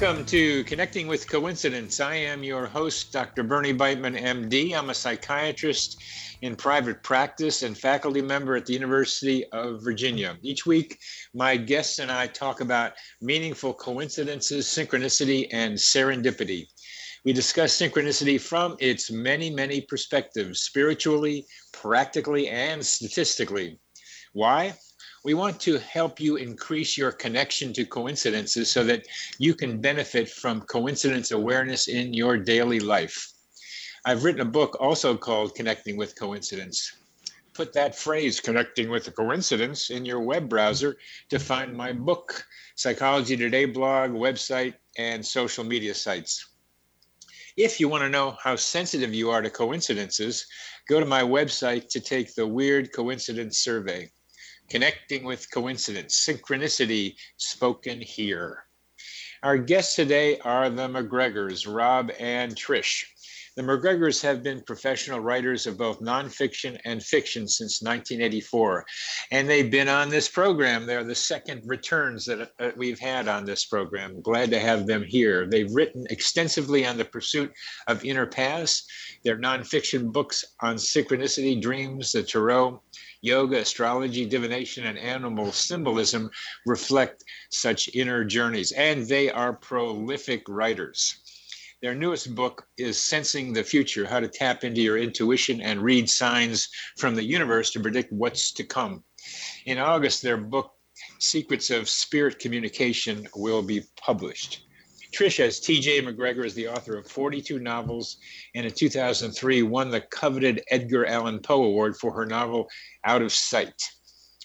[0.00, 2.00] Welcome to Connecting with Coincidence.
[2.00, 3.42] I am your host, Dr.
[3.42, 4.74] Bernie Beitman, MD.
[4.74, 6.02] I'm a psychiatrist
[6.40, 10.38] in private practice and faculty member at the University of Virginia.
[10.40, 10.98] Each week,
[11.34, 16.64] my guests and I talk about meaningful coincidences, synchronicity, and serendipity.
[17.26, 21.44] We discuss synchronicity from its many, many perspectives spiritually,
[21.74, 23.78] practically, and statistically.
[24.32, 24.72] Why?
[25.22, 29.06] We want to help you increase your connection to coincidences so that
[29.38, 33.30] you can benefit from coincidence awareness in your daily life.
[34.06, 36.96] I've written a book also called Connecting with Coincidence.
[37.52, 40.96] Put that phrase, connecting with a coincidence, in your web browser
[41.28, 42.46] to find my book,
[42.76, 46.46] Psychology Today blog, website, and social media sites.
[47.58, 50.46] If you want to know how sensitive you are to coincidences,
[50.88, 54.10] go to my website to take the Weird Coincidence Survey.
[54.70, 58.66] Connecting with Coincidence, Synchronicity Spoken Here.
[59.42, 63.02] Our guests today are the MacGregors, Rob and Trish.
[63.60, 68.86] The MacGregors have been professional writers of both nonfiction and fiction since 1984,
[69.32, 70.86] and they've been on this program.
[70.86, 74.22] They're the second returns that uh, we've had on this program.
[74.22, 75.46] Glad to have them here.
[75.46, 77.52] They've written extensively on the pursuit
[77.86, 78.86] of inner paths.
[79.24, 82.80] Their nonfiction books on synchronicity, dreams, the tarot,
[83.20, 86.30] yoga, astrology, divination, and animal symbolism
[86.64, 91.18] reflect such inner journeys, and they are prolific writers.
[91.82, 96.10] Their newest book is Sensing the Future How to Tap into Your Intuition and Read
[96.10, 96.68] Signs
[96.98, 99.02] from the Universe to Predict What's to Come.
[99.64, 100.74] In August, their book,
[101.20, 104.66] Secrets of Spirit Communication, will be published.
[105.14, 108.18] Trish, as TJ MacGregor, is the author of 42 novels
[108.54, 112.68] and in 2003 won the coveted Edgar Allan Poe Award for her novel
[113.06, 113.90] Out of Sight.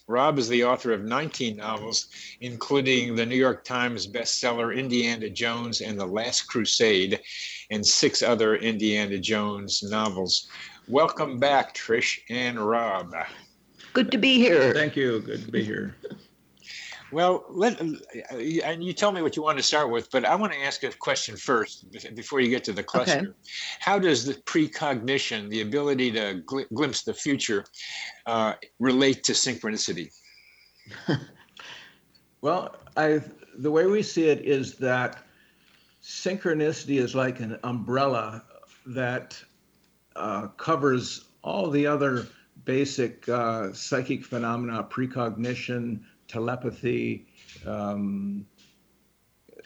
[0.08, 2.08] Rob is the author of 19 novels,
[2.40, 7.20] including the New York Times bestseller Indiana Jones and the Last Crusade,
[7.72, 10.48] and six other Indiana Jones novels.
[10.88, 13.16] Welcome back, Trish and Rob.
[13.94, 14.74] Good to be here.
[14.74, 15.22] Thank you.
[15.22, 15.96] Good to be here.
[17.16, 20.52] Well, let and you tell me what you want to start with, but I want
[20.52, 23.20] to ask a question first before you get to the cluster.
[23.20, 23.28] Okay.
[23.80, 27.64] How does the precognition, the ability to gl- glimpse the future,
[28.26, 30.12] uh, relate to synchronicity?
[32.42, 33.22] well, I
[33.60, 35.24] the way we see it is that
[36.04, 38.44] synchronicity is like an umbrella
[38.88, 39.42] that
[40.18, 42.28] uh, covers all the other
[42.66, 47.28] basic uh, psychic phenomena, precognition telepathy,
[47.66, 48.46] um,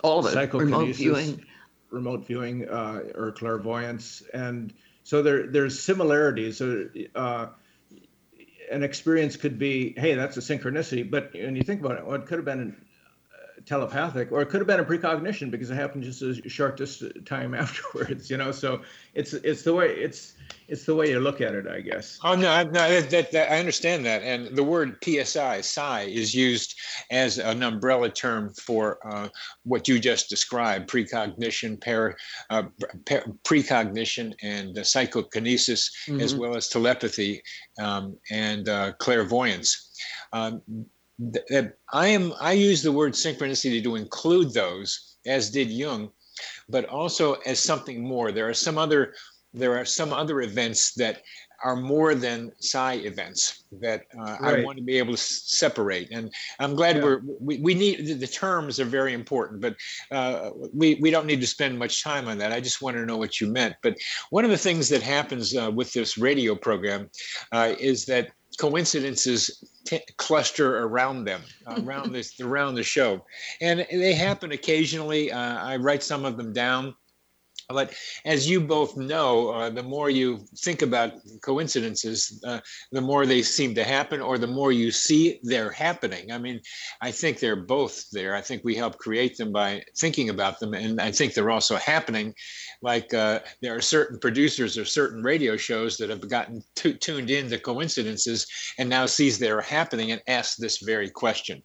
[0.03, 1.45] all of it, psychokinesis, remote viewing,
[1.91, 6.61] remote viewing uh, or clairvoyance, and so there there's similarities.
[6.61, 7.47] Uh,
[8.71, 12.15] an experience could be, hey, that's a synchronicity, but when you think about it, well,
[12.15, 12.75] it could have been
[13.69, 16.81] telepathic, or it could have been a precognition because it happened just a short
[17.25, 18.29] time afterwards.
[18.29, 18.81] You know, so
[19.13, 20.33] it's it's the way it's
[20.67, 22.19] it's the way you look at it, I guess.
[22.23, 26.33] Oh no, no, that, that, that, I understand that, and the word PSI, psi, is
[26.33, 26.75] used
[27.11, 29.29] as an umbrella term for uh,
[29.63, 32.17] what you just described: precognition, par,
[32.49, 32.63] uh,
[33.05, 36.21] par, precognition, and uh, psychokinesis, mm-hmm.
[36.21, 37.41] as well as telepathy
[37.79, 39.91] um, and uh, clairvoyance.
[40.33, 40.63] Um,
[41.19, 46.11] that I am I use the word synchronicity to include those, as did Jung,
[46.69, 48.31] but also as something more.
[48.31, 49.13] There are some other
[49.53, 51.21] there are some other events that
[51.63, 54.59] are more than psi events that uh, right.
[54.59, 56.09] I want to be able to separate.
[56.11, 57.03] And I'm glad yeah.
[57.03, 59.75] we're we, we need the terms are very important, but
[60.11, 62.53] uh, we we don't need to spend much time on that.
[62.53, 63.75] I just want to know what you meant.
[63.81, 63.97] But
[64.29, 67.09] one of the things that happens uh, with this radio program
[67.51, 73.23] uh, is that coincidences t- cluster around them, uh, around this, around the show,
[73.61, 75.31] and they happen occasionally.
[75.31, 76.95] Uh, I write some of them down.
[77.69, 77.93] But
[78.25, 81.13] as you both know, uh, the more you think about
[81.43, 82.61] coincidences, uh,
[82.91, 86.31] the more they seem to happen, or the more you see they're happening.
[86.31, 86.59] I mean,
[86.99, 88.35] I think they're both there.
[88.35, 91.75] I think we help create them by thinking about them, and I think they're also
[91.75, 92.33] happening.
[92.81, 97.29] Like uh, there are certain producers or certain radio shows that have gotten t- tuned
[97.29, 98.47] in to coincidences
[98.79, 101.61] and now sees they're happening and asks this very question.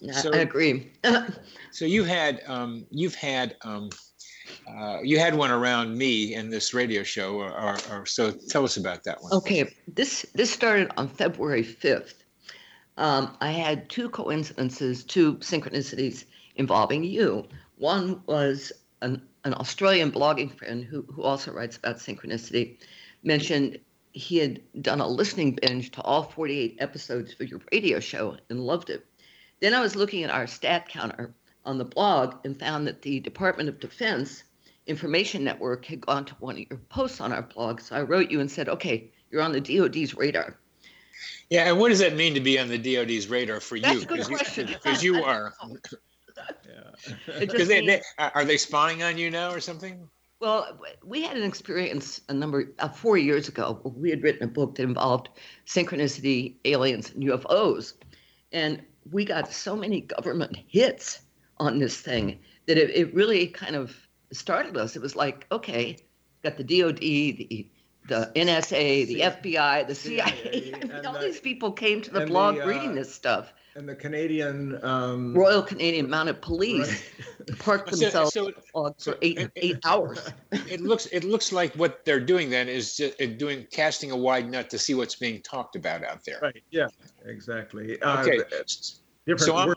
[0.00, 0.92] Yeah, so, I agree.
[1.70, 3.56] so you had um, you've had.
[3.64, 3.88] Um,
[4.68, 8.30] uh, you had one around me in this radio show, or, or, or, so.
[8.30, 9.32] Tell us about that one.
[9.32, 12.24] Okay, this this started on February fifth.
[12.96, 16.24] Um, I had two coincidences, two synchronicities
[16.56, 17.48] involving you.
[17.78, 22.78] One was an, an Australian blogging friend who who also writes about synchronicity
[23.22, 23.78] mentioned
[24.12, 28.60] he had done a listening binge to all 48 episodes for your radio show and
[28.60, 29.06] loved it.
[29.60, 33.20] Then I was looking at our stat counter on the blog and found that the
[33.20, 34.44] Department of Defense
[34.86, 37.80] Information Network had gone to one of your posts on our blog.
[37.80, 40.58] So I wrote you and said, okay, you're on the DoD's radar.
[41.50, 44.02] Yeah, and what does that mean to be on the DoD's radar for That's you?
[44.02, 44.66] a good question.
[44.66, 45.52] Because you are.
[46.36, 47.38] yeah.
[47.38, 50.08] They, they, are they spying on you now or something?
[50.40, 53.80] Well, we had an experience a number uh, four years ago.
[53.84, 55.28] We had written a book that involved
[55.66, 57.92] synchronicity, aliens, and UFOs,
[58.50, 58.82] and
[59.12, 61.20] we got so many government hits
[61.58, 64.01] on this thing that it, it really kind of
[64.32, 64.96] startled us.
[64.96, 65.96] It was like, okay,
[66.42, 67.68] got the DOD, the
[68.08, 70.72] the NSA, the FBI, the CIA.
[70.74, 73.52] I mean, all the, these people came to the blog the, uh, reading this stuff.
[73.74, 77.58] And the Canadian um, Royal Canadian Mounted Police right.
[77.58, 80.30] parked themselves so, so, for eight it, eight hours.
[80.52, 84.16] it looks it looks like what they're doing then is just uh, doing casting a
[84.16, 86.38] wide net to see what's being talked about out there.
[86.42, 86.62] Right.
[86.70, 86.88] Yeah.
[87.24, 88.00] Exactly.
[88.02, 88.40] Uh, okay.
[88.40, 88.62] Uh,
[89.26, 89.40] different.
[89.40, 89.74] So I'm,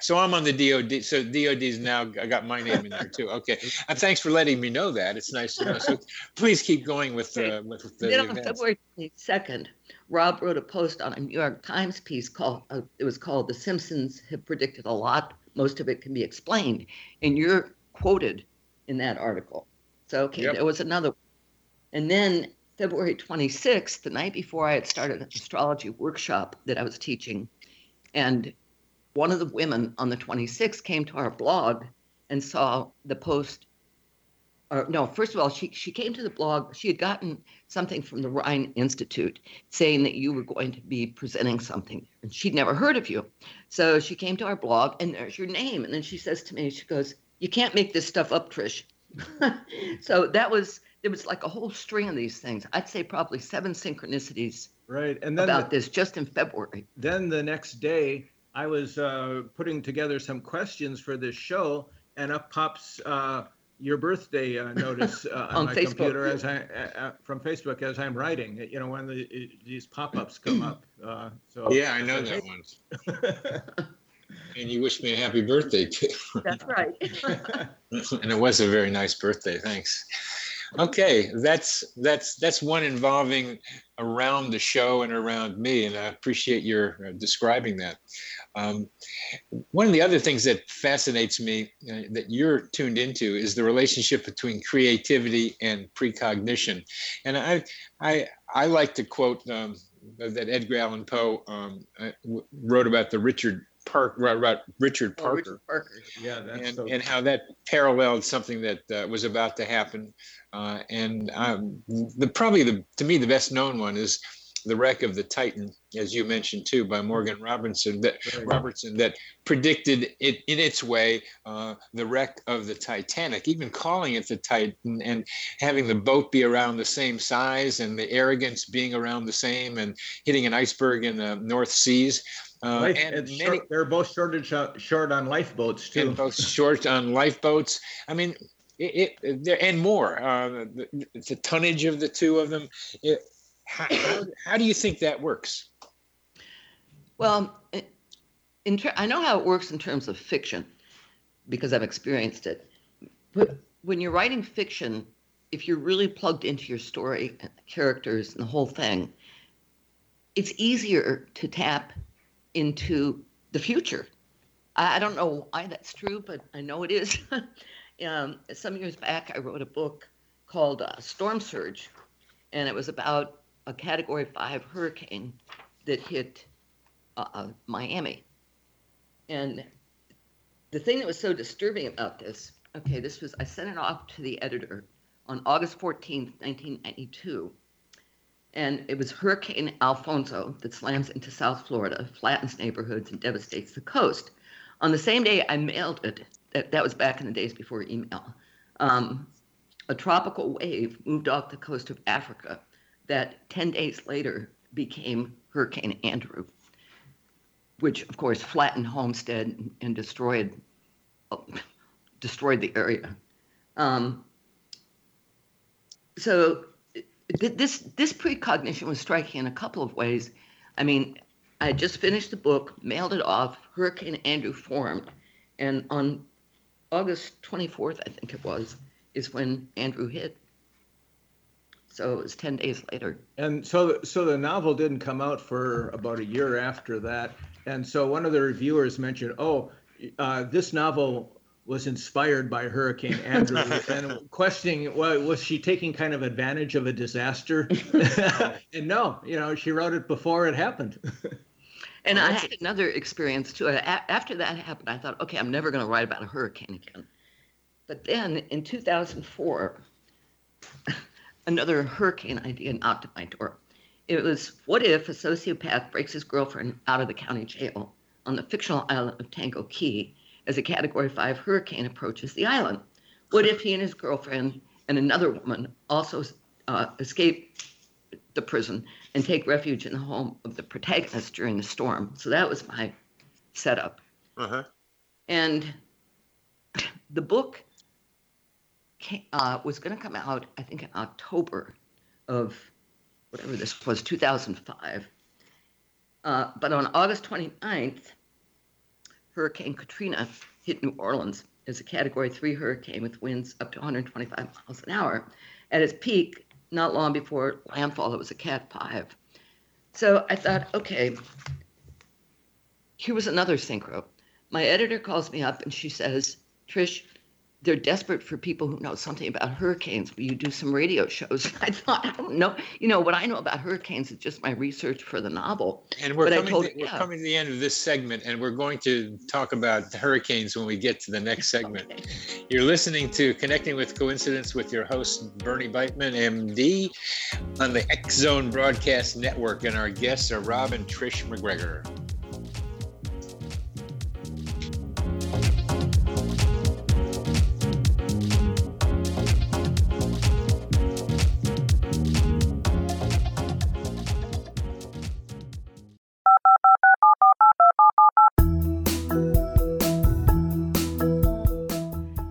[0.00, 1.02] so I'm on the DOD.
[1.04, 3.28] So DOD's now I got my name in there too.
[3.30, 3.58] Okay,
[3.88, 5.16] and thanks for letting me know that.
[5.16, 5.78] It's nice to know.
[5.78, 5.98] So
[6.36, 8.08] please keep going with the with, with the.
[8.08, 8.78] Then on February
[9.16, 9.68] second,
[10.08, 13.48] Rob wrote a post on a New York Times piece called uh, it was called
[13.48, 15.34] "The Simpsons Have Predicted a Lot.
[15.54, 16.86] Most of it can be explained,"
[17.22, 18.44] and you're quoted
[18.86, 19.66] in that article.
[20.06, 20.54] So okay, yep.
[20.54, 21.16] there was another, One.
[21.92, 26.84] and then February 26th, the night before I had started an astrology workshop that I
[26.84, 27.48] was teaching,
[28.14, 28.52] and
[29.18, 31.84] one of the women on the 26th came to our blog
[32.30, 33.66] and saw the post.
[34.70, 36.76] Or no, first of all, she, she came to the blog.
[36.76, 41.08] She had gotten something from the Rhine Institute saying that you were going to be
[41.08, 43.26] presenting something, and she'd never heard of you.
[43.70, 45.84] So she came to our blog, and there's your name.
[45.84, 48.84] And then she says to me, she goes, "You can't make this stuff up, Trish."
[50.00, 52.66] so that was there was like a whole string of these things.
[52.72, 56.86] I'd say probably seven synchronicities right and then about the, this just in February.
[56.96, 62.32] Then the next day, I was uh, putting together some questions for this show, and
[62.32, 63.44] up pops uh,
[63.78, 65.96] your birthday uh, notice uh, on, on, my Facebook.
[65.96, 66.56] computer as I
[66.96, 68.66] uh, from Facebook as I'm writing.
[68.68, 70.84] You know when the, these pop-ups come up.
[71.48, 72.62] so yeah, I know that one.
[74.58, 76.08] and you wished me a happy birthday too.
[76.42, 76.96] That's right.
[77.92, 79.58] and it was a very nice birthday.
[79.58, 80.04] Thanks
[80.78, 83.58] okay that's that's that's one involving
[83.98, 87.96] around the show and around me and i appreciate your uh, describing that
[88.58, 88.88] um,
[89.70, 93.62] one of the other things that fascinates me uh, that you're tuned into is the
[93.62, 96.82] relationship between creativity and precognition
[97.24, 97.62] and i
[98.00, 99.76] i i like to quote um,
[100.18, 102.10] that edgar allan poe um, uh,
[102.64, 104.16] wrote about the richard Park,
[104.78, 105.30] Richard Parker.
[105.30, 105.90] Oh, Richard Parker.
[106.20, 110.12] Yeah, and, so and how that paralleled something that uh, was about to happen.
[110.52, 114.20] Uh, and um, the probably the to me the best known one is
[114.64, 118.00] the wreck of the Titan, as you mentioned too, by Morgan Robertson.
[118.00, 118.18] That.
[118.44, 124.14] Robertson that predicted it in its way uh, the wreck of the Titanic, even calling
[124.14, 125.26] it the Titan and
[125.60, 129.78] having the boat be around the same size and the arrogance being around the same
[129.78, 132.22] and hitting an iceberg in the North Seas.
[132.62, 136.08] Uh, Life, and many, short, they're both short, short on lifeboats too.
[136.08, 137.80] And both short on lifeboats.
[138.08, 138.34] I mean,
[138.78, 140.20] it, it and more.
[140.22, 142.68] Uh, the, the, tonnage of the two of them.
[143.02, 143.20] It,
[143.68, 145.68] how, how, do you think that works?
[147.18, 147.60] Well,
[148.64, 150.66] in ter- I know how it works in terms of fiction
[151.48, 152.68] because I've experienced it.
[153.32, 155.06] But when you're writing fiction,
[155.52, 159.12] if you're really plugged into your story and the characters and the whole thing,
[160.34, 161.92] it's easier to tap
[162.54, 164.06] into the future.
[164.76, 167.18] I, I don't know why that's true, but I know it is.
[168.06, 170.08] um, some years back, I wrote a book
[170.46, 171.90] called uh, Storm Surge,
[172.52, 175.34] and it was about a Category 5 hurricane
[175.84, 176.46] that hit
[177.18, 178.24] uh, uh, Miami.
[179.28, 179.62] And
[180.70, 184.06] the thing that was so disturbing about this okay, this was, I sent it off
[184.08, 184.84] to the editor
[185.26, 187.50] on August 14th, 1992.
[188.54, 193.80] And it was Hurricane Alfonso that slams into South Florida, flattens neighborhoods, and devastates the
[193.80, 194.30] coast.
[194.80, 197.82] On the same day I mailed it, that, that was back in the days before
[197.82, 198.32] email,
[198.80, 199.26] um,
[199.88, 202.60] a tropical wave moved off the coast of Africa
[203.08, 206.44] that 10 days later became Hurricane Andrew,
[207.80, 210.60] which of course flattened Homestead and destroyed
[212.20, 213.16] destroyed the area.
[213.76, 214.24] Um,
[216.16, 216.64] so
[217.40, 220.30] this this precognition was striking in a couple of ways.
[220.76, 221.18] I mean,
[221.60, 223.58] I just finished the book, mailed it off.
[223.74, 225.10] Hurricane Andrew formed,
[225.58, 226.24] and on
[226.90, 228.76] August 24th, I think it was,
[229.14, 230.36] is when Andrew hit.
[231.98, 233.18] So it was 10 days later.
[233.38, 237.32] And so, so the novel didn't come out for about a year after that.
[237.66, 239.72] And so one of the reviewers mentioned, oh,
[240.16, 246.14] uh, this novel was inspired by Hurricane Andrew and questioning, well, was she taking kind
[246.14, 247.68] of advantage of a disaster?
[248.72, 251.00] and no, you know, she wrote it before it happened.
[252.04, 253.70] and I had another experience too.
[253.70, 257.08] After that happened, I thought, okay, I'm never going to write about a hurricane again.
[257.88, 259.80] But then in 2004,
[261.48, 263.56] another hurricane idea knocked at my door.
[264.06, 267.94] It was, what if a sociopath breaks his girlfriend out of the county jail
[268.26, 270.14] on the fictional island of Tango Key
[270.46, 272.78] as a Category 5 hurricane approaches the island?
[273.30, 276.22] What if he and his girlfriend and another woman also
[276.68, 277.56] uh, escape
[278.34, 282.12] the prison and take refuge in the home of the protagonist during the storm?
[282.14, 282.92] So that was my
[283.54, 284.02] setup.
[284.36, 284.64] Uh-huh.
[285.28, 285.64] And
[287.10, 287.64] the book
[289.32, 291.74] uh, was going to come out, I think, in October
[292.28, 292.56] of
[293.30, 295.06] whatever this was, 2005.
[296.24, 298.12] Uh, but on August 29th,
[299.30, 300.28] Hurricane Katrina
[300.62, 304.90] hit New Orleans as a Category 3 hurricane with winds up to 125 miles an
[304.90, 305.24] hour.
[305.70, 309.06] At its peak, not long before landfall, it was a Cat 5.
[309.92, 311.16] So I thought, okay,
[312.96, 314.04] here was another synchro.
[314.50, 316.38] My editor calls me up and she says,
[316.68, 317.04] Trish,
[317.62, 320.16] they're desperate for people who know something about hurricanes.
[320.16, 321.52] Will you do some radio shows?
[321.60, 322.54] I thought, I don't know.
[322.78, 325.84] You know, what I know about hurricanes is just my research for the novel.
[326.00, 328.78] And we're, coming, to, we're coming to the end of this segment, and we're going
[328.78, 331.90] to talk about hurricanes when we get to the next segment.
[331.90, 332.44] Okay.
[332.48, 336.90] You're listening to Connecting with Coincidence with your host, Bernie Beitman, MD,
[337.60, 341.82] on the X Zone Broadcast Network, and our guests are Rob and Trish MacGregor.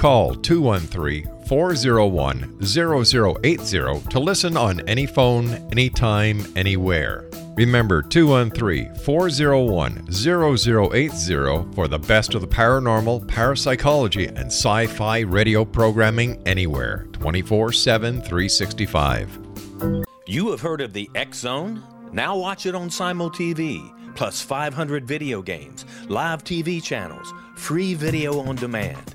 [0.00, 7.28] Call 213 401 0080 to listen on any phone, anytime, anywhere.
[7.54, 15.66] Remember 213 401 0080 for the best of the paranormal, parapsychology, and sci fi radio
[15.66, 19.38] programming anywhere 24 7 365.
[20.26, 21.82] You have heard of the X Zone?
[22.10, 28.40] Now watch it on Simul TV, plus 500 video games, live TV channels, free video
[28.40, 29.14] on demand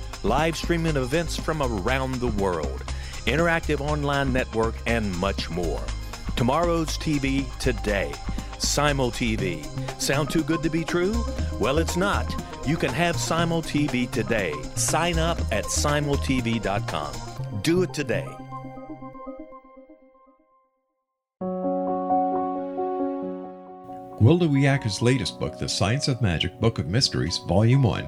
[0.23, 2.83] live streaming events from around the world,
[3.25, 5.81] interactive online network, and much more.
[6.35, 8.13] Tomorrow's TV today.
[8.57, 9.65] Simul TV.
[9.99, 11.25] Sound too good to be true?
[11.59, 12.33] Well, it's not.
[12.65, 14.53] You can have Simul TV today.
[14.75, 17.61] Sign up at simultv.com.
[17.61, 18.27] Do it today.
[24.21, 28.07] Gwilda Wiyaka's latest book, The Science of Magic Book of Mysteries, Volume 1,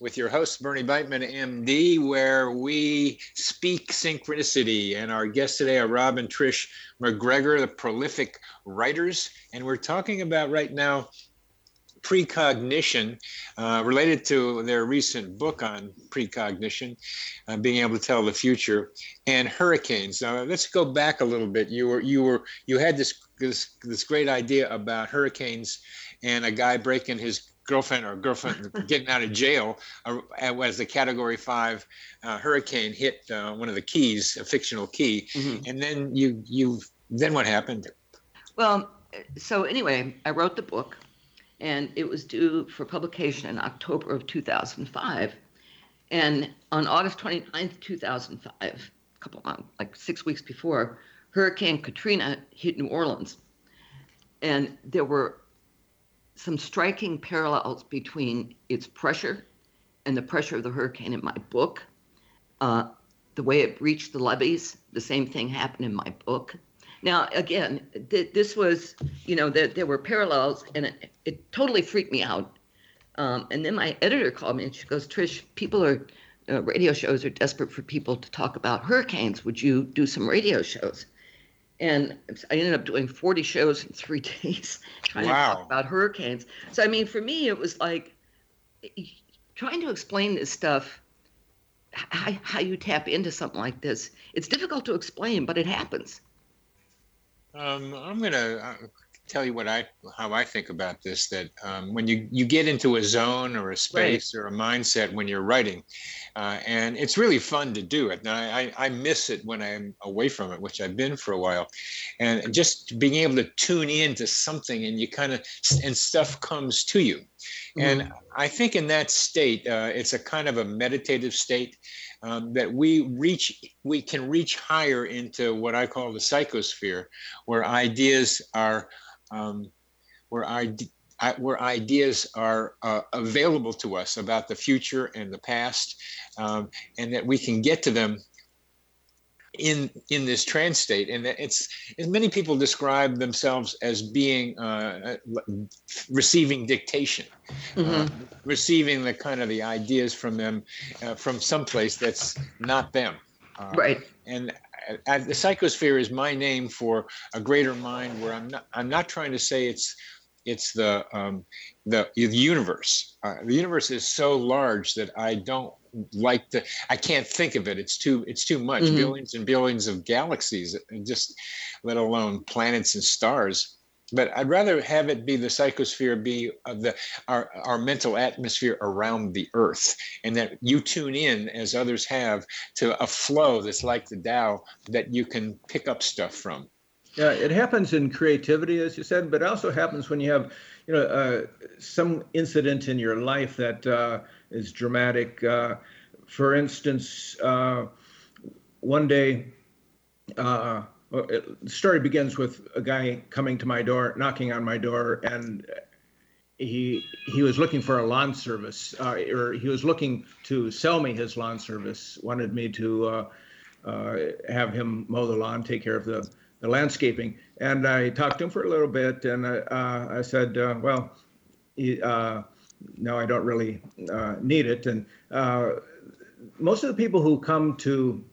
[0.00, 4.96] with your host, Bernie Beitman, MD, where we speak synchronicity.
[4.96, 6.68] And our guests today are Rob and Trish
[7.00, 9.30] MacGregor, the prolific writers.
[9.52, 11.08] And we're talking about right now
[12.02, 13.18] precognition
[13.58, 16.96] uh, related to their recent book on precognition,
[17.48, 18.92] uh, being able to tell the future,
[19.26, 20.22] and hurricanes.
[20.22, 21.68] Now let's go back a little bit.
[21.68, 25.80] You were you were you had this this this great idea about hurricanes
[26.22, 30.86] and a guy breaking his girlfriend or girlfriend getting out of jail uh, as the
[30.86, 31.86] Category Five
[32.22, 35.68] uh, hurricane hit uh, one of the keys, a fictional key, mm-hmm.
[35.68, 36.80] and then you you
[37.10, 37.88] then what happened?
[38.56, 38.90] Well,
[39.36, 40.96] so anyway, I wrote the book,
[41.60, 45.34] and it was due for publication in October of 2005,
[46.10, 50.98] and on August 29th, 2005, a couple months, like six weeks before,
[51.30, 53.38] Hurricane Katrina hit New Orleans,
[54.42, 55.40] and there were
[56.36, 59.46] some striking parallels between its pressure
[60.04, 61.82] and the pressure of the hurricane in my book.
[62.60, 62.88] Uh,
[63.34, 66.54] the way it reached the levees, the same thing happened in my book.
[67.02, 68.94] Now, again, th- this was,
[69.26, 72.58] you know, there, there were parallels, and it, it totally freaked me out.
[73.16, 76.06] Um, and then my editor called me and she goes, Trish, people are,
[76.48, 79.44] uh, radio shows are desperate for people to talk about hurricanes.
[79.44, 81.06] Would you do some radio shows?
[81.80, 82.18] And
[82.50, 85.50] I ended up doing 40 shows in three days trying wow.
[85.50, 86.46] to talk about hurricanes.
[86.72, 88.14] So I mean, for me, it was like
[89.54, 91.00] trying to explain this stuff.
[91.92, 94.10] How, how you tap into something like this.
[94.34, 96.20] It's difficult to explain, but it happens.
[97.54, 98.86] Um, I'm gonna uh,
[99.26, 99.86] tell you what I
[100.16, 101.28] how I think about this.
[101.28, 104.40] That um, when you you get into a zone or a space right.
[104.40, 105.82] or a mindset when you're writing,
[106.36, 108.20] uh, and it's really fun to do it.
[108.20, 111.38] And I, I miss it when I'm away from it, which I've been for a
[111.38, 111.66] while,
[112.20, 115.42] and just being able to tune in to something and you kind of
[115.84, 117.16] and stuff comes to you.
[117.16, 117.80] Mm-hmm.
[118.00, 121.76] And I think in that state, uh, it's a kind of a meditative state
[122.22, 127.06] um, that we reach, we can reach higher into what I call the psychosphere,
[127.44, 128.88] where ideas are,
[129.30, 129.70] um,
[130.28, 130.90] where ide-
[131.38, 135.96] where ideas are uh, available to us about the future and the past,
[136.36, 138.18] um, and that we can get to them
[139.58, 141.08] in in this trance state.
[141.08, 145.16] And it's and many people describe themselves as being uh,
[146.10, 147.26] receiving dictation
[147.74, 147.90] mm-hmm.
[147.90, 148.08] uh,
[148.44, 150.62] receiving the kind of the ideas from them
[151.02, 153.14] uh, from someplace that's not them.
[153.58, 154.00] Uh, right.
[154.26, 154.54] and uh,
[155.06, 159.32] the psychosphere is my name for a greater mind where i'm not i'm not trying
[159.32, 159.96] to say it's
[160.46, 161.44] it's the um,
[161.84, 163.18] the, the universe.
[163.22, 165.74] Uh, the universe is so large that I don't
[166.12, 166.64] like to.
[166.88, 167.78] I can't think of it.
[167.78, 168.84] It's too it's too much.
[168.84, 168.96] Mm-hmm.
[168.96, 171.34] Billions and billions of galaxies, and just
[171.82, 173.75] let alone planets and stars.
[174.12, 176.94] But I'd rather have it be the psychosphere, be of the
[177.26, 182.46] our our mental atmosphere around the Earth, and that you tune in as others have
[182.76, 186.68] to a flow that's like the Tao that you can pick up stuff from.
[187.16, 190.52] Yeah, it happens in creativity, as you said, but it also happens when you have,
[190.86, 191.42] you know, uh,
[191.78, 195.42] some incident in your life that uh, is dramatic.
[195.42, 195.76] Uh,
[196.26, 197.86] for instance, uh,
[198.80, 199.46] one day,
[200.36, 205.20] uh, the story begins with a guy coming to my door, knocking on my door,
[205.22, 205.66] and
[206.58, 211.00] he he was looking for a lawn service, uh, or he was looking to sell
[211.00, 212.18] me his lawn service.
[212.22, 213.26] Wanted me to
[214.48, 216.28] have him mow the lawn, take care of the
[216.60, 217.38] the landscaping.
[217.58, 220.74] And I talked to him for a little bit, and I, uh, I said, uh,
[220.80, 221.16] well,
[221.76, 222.42] he, uh,
[222.96, 224.86] no, I don't really uh, need it.
[224.86, 225.70] And uh,
[226.58, 228.24] most of the people who come to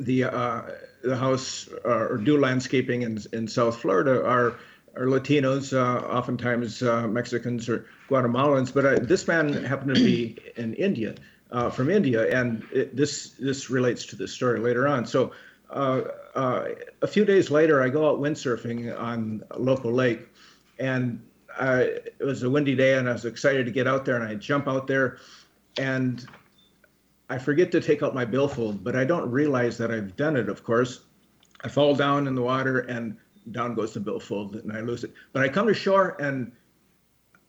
[0.00, 0.62] the uh,
[1.02, 4.56] the house or do landscaping in in South Florida are
[4.96, 8.74] are Latinos, oftentimes Mexicans or Guatemalans.
[8.74, 11.14] But this man happened to be in India.
[11.52, 15.06] uh, from India, and it, this this relates to the story later on.
[15.06, 15.32] So.
[15.68, 16.02] Uh,
[16.34, 16.64] uh,
[17.00, 20.26] a few days later, I go out windsurfing on a local lake,
[20.80, 21.22] and
[21.56, 24.24] I, it was a windy day, and I was excited to get out there, and
[24.24, 25.18] I jump out there,
[25.78, 26.26] and
[27.30, 30.48] I forget to take out my billfold, but I don't realize that I've done it.
[30.48, 31.02] Of course,
[31.62, 33.16] I fall down in the water, and
[33.52, 35.14] down goes the billfold, and I lose it.
[35.32, 36.50] But I come to shore, and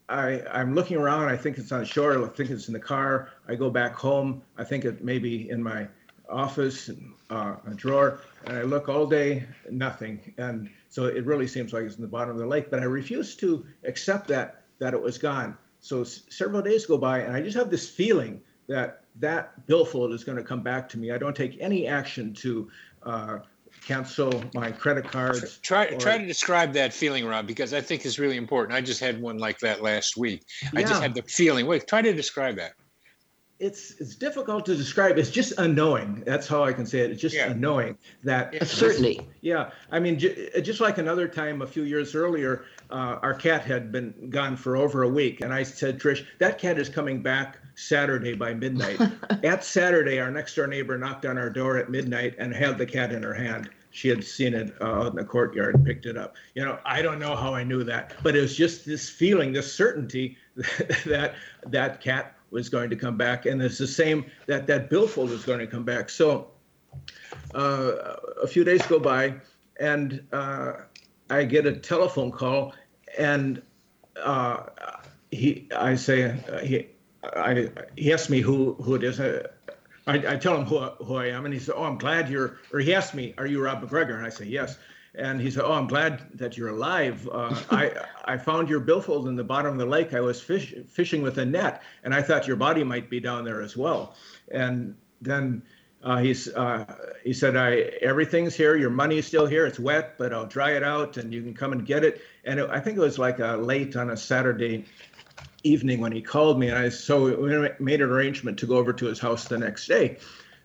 [0.08, 1.30] I, I'm looking around.
[1.30, 2.24] I think it's on shore.
[2.24, 3.30] I think it's in the car.
[3.48, 4.44] I go back home.
[4.56, 5.88] I think it may be in my
[6.30, 6.92] office,
[7.32, 10.34] uh, a drawer, and I look all day, nothing.
[10.38, 12.70] And so it really seems like it's in the bottom of the lake.
[12.70, 15.58] But I refuse to accept that that it was gone.
[15.80, 20.24] So several days go by, and I just have this feeling that that billfold is
[20.24, 21.12] going to come back to me.
[21.12, 22.70] I don't take any action to
[23.04, 23.38] uh,
[23.86, 25.58] cancel my credit cards.
[25.60, 28.76] Try or- try to describe that feeling, Rob, because I think it's really important.
[28.78, 30.44] I just had one like that last week.
[30.76, 31.66] I just had the feeling.
[31.68, 32.74] Wait, try to describe that.
[33.60, 35.20] it's it's difficult to describe.
[35.20, 36.24] It's just unknowing.
[36.26, 37.12] That's how I can say it.
[37.12, 37.52] It's just Yeah.
[37.52, 39.22] unknowing that A certainty.
[39.42, 43.64] Yeah, I mean, j- just like another time a few years earlier, uh, our cat
[43.64, 47.22] had been gone for over a week, and I said, Trish, that cat is coming
[47.22, 49.00] back Saturday by midnight.
[49.44, 52.86] at Saturday, our next door neighbor knocked on our door at midnight and held the
[52.86, 53.70] cat in her hand.
[53.92, 56.36] She had seen it uh, in the courtyard and picked it up.
[56.56, 59.52] You know, I don't know how I knew that, but it was just this feeling,
[59.52, 60.38] this certainty
[61.06, 61.36] that
[61.68, 65.44] that cat was going to come back, and it's the same that that billfold was
[65.44, 66.10] going to come back.
[66.10, 66.52] So
[67.56, 69.36] uh, a few days go by,
[69.80, 70.74] and uh,
[71.30, 72.74] I get a telephone call,
[73.18, 73.62] and
[74.22, 74.64] uh,
[75.32, 76.88] he, I say, uh, he,
[77.24, 79.20] I, he asks me who who it is.
[79.20, 79.48] Uh,
[80.08, 82.58] I, I tell him who, who I am, and he said, "Oh, I'm glad you're."
[82.74, 84.78] Or he asked me, "Are you Rob MacGregor?" And I say, "Yes."
[85.14, 87.28] And he said, "Oh, I'm glad that you're alive.
[87.32, 87.92] Uh, I
[88.26, 90.14] I found your billfold in the bottom of the lake.
[90.14, 93.46] I was fish, fishing with a net, and I thought your body might be down
[93.46, 94.16] there as well."
[94.52, 95.62] And then
[96.04, 96.86] uh, he's uh,
[97.24, 98.76] he said, "I everything's here.
[98.76, 99.66] Your money's still here.
[99.66, 102.60] It's wet, but I'll dry it out, and you can come and get it." And
[102.60, 104.86] it, I think it was like a late on a Saturday
[105.64, 108.94] evening when he called me, and I so we made an arrangement to go over
[108.94, 110.18] to his house the next day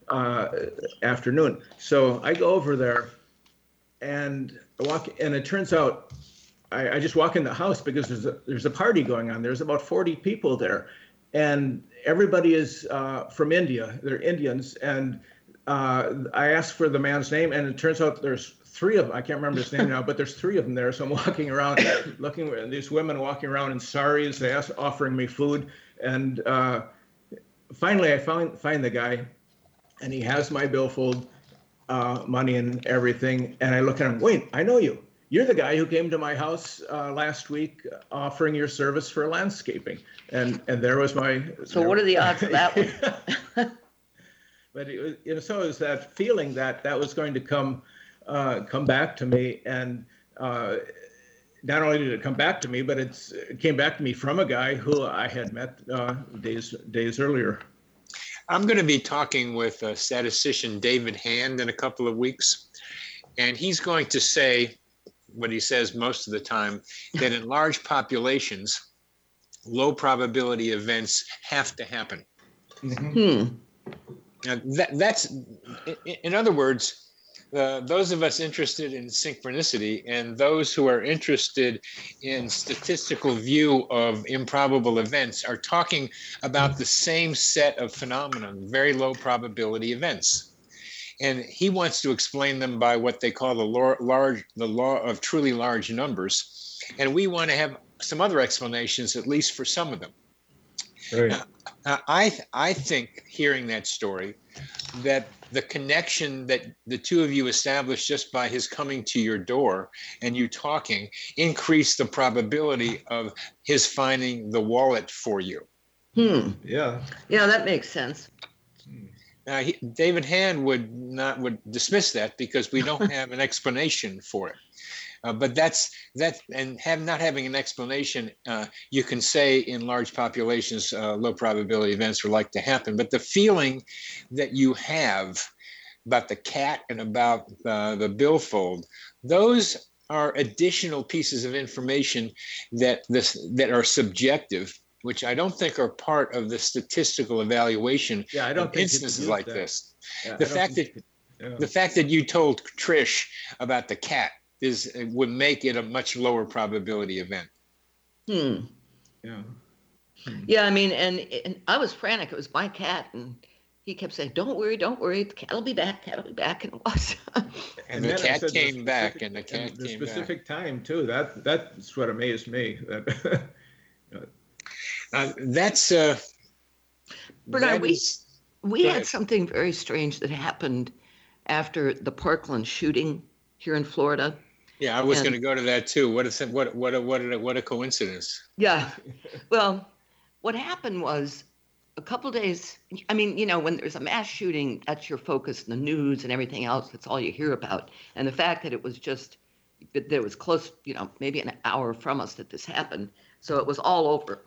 [0.08, 0.48] uh,
[1.02, 1.60] afternoon.
[1.78, 3.10] So I go over there,
[4.00, 6.12] and I walk, and it turns out
[6.72, 9.42] I, I just walk in the house because there's a there's a party going on.
[9.42, 10.88] There's about 40 people there,
[11.32, 13.98] and everybody is uh, from India.
[14.02, 15.20] They're Indians, and
[15.66, 19.16] uh, I asked for the man's name, and it turns out there's three of them.
[19.16, 20.92] I can't remember his name now, but there's three of them there.
[20.92, 21.80] So I'm walking around,
[22.18, 25.68] looking at these women walking around in saris, they ask, offering me food,
[26.02, 26.82] and uh,
[27.74, 29.26] finally I find find the guy,
[30.00, 31.26] and he has my billfold,
[31.88, 34.20] uh, money and everything, and I look at him.
[34.20, 35.02] Wait, I know you.
[35.28, 39.26] You're the guy who came to my house uh, last week offering your service for
[39.26, 39.98] landscaping,
[40.30, 41.42] and and there was my.
[41.64, 42.92] So what are the odds of that one?
[44.72, 47.40] but it was, you know, so it was that feeling that that was going to
[47.40, 47.82] come,
[48.28, 50.04] uh, come back to me, and
[50.36, 50.76] uh,
[51.64, 54.12] not only did it come back to me, but it's, it came back to me
[54.12, 57.58] from a guy who I had met uh, days days earlier.
[58.48, 62.68] I'm going to be talking with uh, statistician David Hand in a couple of weeks,
[63.38, 64.76] and he's going to say
[65.36, 66.80] what he says most of the time
[67.14, 68.80] that in large populations,
[69.64, 72.24] low probability events have to happen.
[72.80, 73.44] Hmm.
[74.44, 75.30] Now, that, that's,
[75.86, 77.06] in, in other words,
[77.54, 81.80] uh, those of us interested in synchronicity and those who are interested
[82.22, 86.10] in statistical view of improbable events are talking
[86.42, 90.55] about the same set of phenomena, very low probability events.
[91.20, 94.98] And he wants to explain them by what they call the law, large, the law
[94.98, 96.78] of truly large numbers.
[96.98, 100.12] And we want to have some other explanations, at least for some of them.
[101.12, 101.32] Right.
[101.84, 104.34] Uh, I I think hearing that story,
[105.02, 109.38] that the connection that the two of you established just by his coming to your
[109.38, 109.90] door
[110.22, 115.60] and you talking increased the probability of his finding the wallet for you.
[116.14, 116.50] Hmm.
[116.64, 117.02] Yeah.
[117.28, 118.28] Yeah, that makes sense.
[119.46, 124.20] Now, he, David Hand would not would dismiss that because we don't have an explanation
[124.20, 124.56] for it.
[125.24, 129.86] Uh, but that's that, and have not having an explanation, uh, you can say in
[129.86, 132.96] large populations, uh, low probability events are like to happen.
[132.96, 133.82] But the feeling
[134.30, 135.42] that you have
[136.06, 138.86] about the cat and about uh, the billfold,
[139.24, 142.30] those are additional pieces of information
[142.72, 148.24] that this that are subjective, which I don't think are part of the statistical evaluation
[148.32, 149.54] Yeah, I don't of think instances like that.
[149.54, 149.94] this.
[150.24, 151.02] Yeah, The don't fact that you
[151.40, 151.56] yeah.
[151.58, 153.26] the fact that you told Trish
[153.60, 157.48] about the cat is would make it a much lower probability event.
[158.28, 158.56] Hmm.
[159.22, 159.42] yeah.
[160.46, 162.32] Yeah, I mean, and, and I was frantic.
[162.32, 163.36] It was my cat, and
[163.84, 165.22] he kept saying, "Don't worry, don't worry.
[165.22, 166.04] The cat'll be back.
[166.04, 167.16] The cat'll be back," and it was.
[167.88, 170.58] and, the cat came the back, and the cat and the came specific back.
[170.64, 171.06] time too.
[171.06, 172.78] That that's what amazed me.
[172.88, 173.42] That
[175.12, 176.16] uh, that's uh,
[177.46, 177.74] Bernard.
[177.74, 178.22] that we is-
[178.62, 180.92] we had something very strange that happened
[181.46, 183.22] after the Parkland shooting
[183.58, 184.36] here in Florida.
[184.80, 186.12] yeah, I was going to go to that too.
[186.12, 188.42] What is what what a, what a, what a coincidence.
[188.56, 188.90] Yeah.
[189.50, 189.88] Well,
[190.40, 191.44] what happened was
[191.96, 192.78] a couple days.
[193.08, 196.24] I mean, you know, when there's a mass shooting, that's your focus in the news
[196.24, 196.88] and everything else.
[196.90, 197.90] That's all you hear about.
[198.16, 199.36] And the fact that it was just
[199.92, 203.10] that it was close, you know, maybe an hour from us that this happened.
[203.40, 204.45] So it was all over,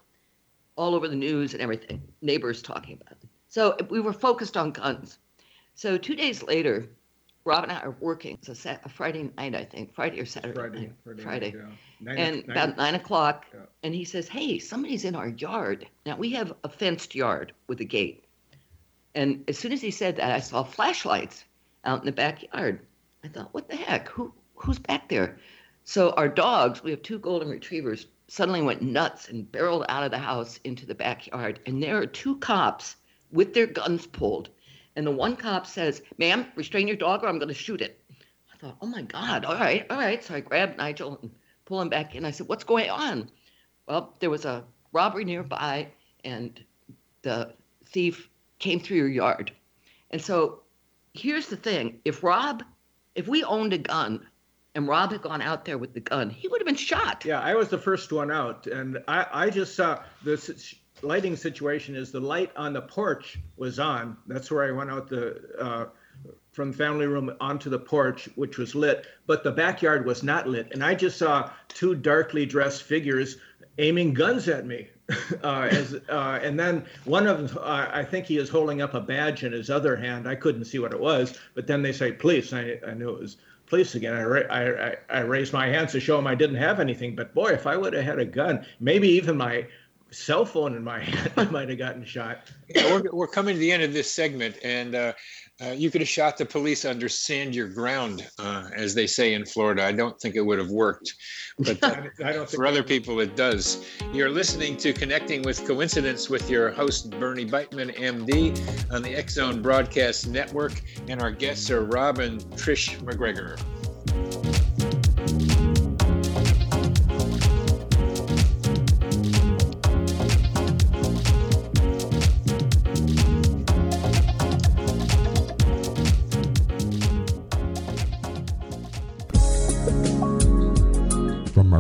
[0.79, 2.01] all over the news and everything.
[2.21, 3.29] Neighbors talking about it.
[3.49, 5.19] So we were focused on guns.
[5.75, 6.87] So two days later,
[7.43, 8.37] Rob and I are working.
[8.41, 10.53] It's a, a Friday night, I think, Friday or Saturday.
[10.53, 10.93] Friday, night.
[11.03, 11.61] Friday, Friday yeah.
[11.99, 13.61] Nine- and nine- about nine o'clock, Yeah.
[13.83, 17.81] and he says, "Hey, somebody's in our yard." Now we have a fenced yard with
[17.81, 18.23] a gate,
[19.15, 21.43] and as soon as he said that, I saw flashlights
[21.83, 22.85] out in the backyard.
[23.23, 24.07] I thought, "What the heck?
[24.09, 25.39] Who who's back there?"
[25.83, 30.11] So our dogs, we have two golden retrievers, suddenly went nuts and barreled out of
[30.11, 32.95] the house into the backyard, and there are two cops
[33.31, 34.49] with their guns pulled,
[34.95, 38.01] and the one cop says, "Ma'am, restrain your dog, or I'm going to shoot it."
[38.53, 40.23] I thought, oh my God, all right, all right.
[40.23, 41.31] So I grabbed Nigel and
[41.65, 42.25] pull him back in.
[42.25, 43.29] I said, what's going on?
[43.87, 45.87] Well, there was a robbery nearby,
[46.25, 46.59] and
[47.21, 47.53] the
[47.85, 49.51] thief came through your yard.
[50.11, 50.63] And so
[51.13, 52.63] here's the thing if Rob,
[53.15, 54.27] if we owned a gun
[54.75, 57.25] and Rob had gone out there with the gun, he would have been shot.
[57.25, 60.37] Yeah, I was the first one out, and I, I just saw the
[61.01, 64.17] lighting situation is the light on the porch was on.
[64.27, 65.85] That's where I went out the uh,
[66.51, 70.47] from the family room onto the porch, which was lit, but the backyard was not
[70.47, 73.37] lit, and I just saw two darkly dressed figures
[73.77, 74.89] aiming guns at me.
[75.43, 78.93] Uh, as, uh, and then one of them, uh, I think he is holding up
[78.93, 80.27] a badge in his other hand.
[80.27, 82.51] I couldn't see what it was, but then they say police.
[82.51, 84.13] I, I knew it was police again.
[84.13, 87.15] I, ra- I, I, I raised my hands to show him I didn't have anything.
[87.15, 89.65] But boy, if I would have had a gun, maybe even my
[90.11, 92.49] cell phone in my hand, I might have gotten shot.
[92.75, 95.13] We're, we're coming to the end of this segment, and uh,
[95.61, 99.33] uh, you could have shot the police under stand your ground, uh, as they say
[99.33, 99.83] in Florida.
[99.83, 101.15] I don't think it would have worked,
[101.59, 101.87] but uh,
[102.23, 103.85] I don't think for other people, it does.
[104.13, 109.33] You're listening to Connecting with Coincidence with your host, Bernie Beitman, MD, on the X
[109.33, 113.57] Zone Broadcast Network, and our guests are Rob and Trish MacGregor.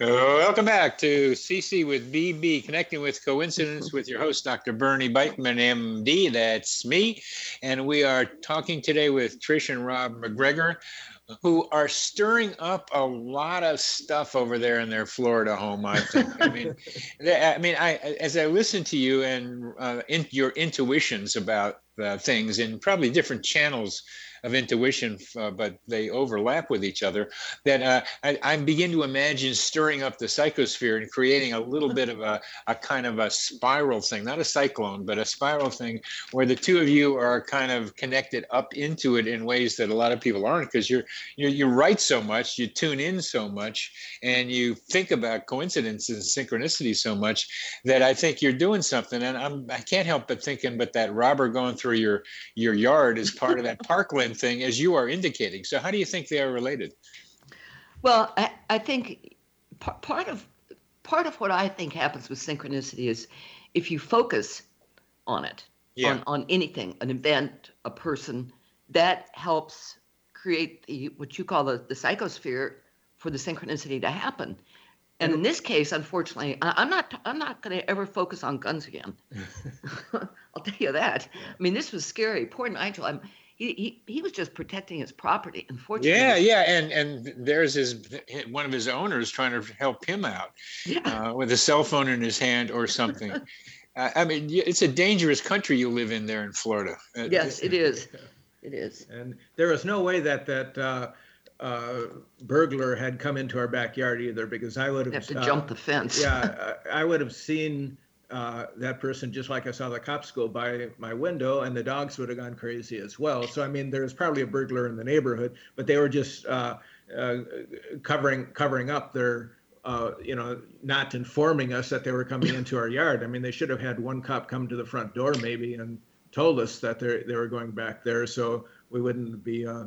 [0.00, 4.72] Welcome back to CC with BB, connecting with coincidence with your host, Dr.
[4.72, 6.32] Bernie Beitman, MD.
[6.32, 7.22] That's me.
[7.62, 10.80] And we are talking today with Trish and Rob MacGregor,
[11.42, 15.86] who are stirring up a lot of stuff over there in their Florida home.
[15.86, 16.28] I think.
[16.40, 16.74] I mean,
[17.24, 22.18] I mean, I as I listen to you and uh, in, your intuitions about uh,
[22.18, 24.02] things in probably different channels
[24.44, 27.30] of intuition, uh, but they overlap with each other.
[27.64, 31.92] That uh, I, I, begin to imagine stirring up the psychosphere and creating a little
[31.92, 35.70] bit of a, a kind of a spiral thing, not a cyclone, but a spiral
[35.70, 36.00] thing
[36.32, 39.88] where the two of you are kind of connected up into it in ways that
[39.88, 41.04] a lot of people aren't because you're,
[41.36, 46.36] you you write so much, you tune in so much, and you think about coincidences
[46.36, 47.48] and synchronicity so much
[47.84, 49.22] that I think you're doing something.
[49.22, 53.18] And I'm I can't help but thinking, but that robber going through your your yard
[53.18, 55.64] is part of that Parkland thing, as you are indicating.
[55.64, 56.94] So, how do you think they are related?
[58.02, 59.36] Well, I, I think
[59.80, 60.46] p- part of
[61.02, 63.28] part of what I think happens with synchronicity is
[63.74, 64.62] if you focus
[65.26, 66.10] on it, yeah.
[66.10, 68.52] on, on anything, an event, a person,
[68.90, 69.98] that helps
[70.32, 72.76] create the what you call the, the psychosphere
[73.16, 74.56] for the synchronicity to happen.
[75.20, 78.58] And in this case, unfortunately, I, am not I'm not going to ever focus on
[78.58, 79.14] guns again.
[80.12, 81.28] I'll tell you that.
[81.32, 82.46] I mean, this was scary.
[82.46, 83.06] Poor Nigel.
[83.06, 83.20] I'm
[83.56, 85.66] he, he, he was just protecting his property.
[85.68, 88.08] Unfortunately, yeah, yeah, and and there's his
[88.50, 90.52] one of his owners trying to help him out
[90.86, 91.00] yeah.
[91.00, 93.30] uh, with a cell phone in his hand or something.
[93.96, 96.96] uh, I mean, it's a dangerous country you live in there in Florida.
[97.16, 98.08] Uh, yes, it is.
[98.62, 99.06] It is.
[99.10, 101.12] And there was no way that that uh,
[101.60, 102.00] uh,
[102.42, 105.68] burglar had come into our backyard either, because I would have, have to uh, jump
[105.68, 106.20] the fence.
[106.20, 107.96] yeah, I would have seen
[108.34, 111.84] uh, that person just like I saw the cops go by my window, and the
[111.84, 113.46] dogs would have gone crazy as well.
[113.46, 116.78] So I mean, there's probably a burglar in the neighborhood, but they were just uh,
[117.16, 117.36] uh,
[118.02, 119.52] covering covering up their.
[119.84, 123.22] Uh, you know, not informing us that they were coming into our yard.
[123.22, 125.98] I mean, they should have had one cop come to the front door maybe and
[126.32, 129.84] told us that they they were going back there, so we wouldn't be uh,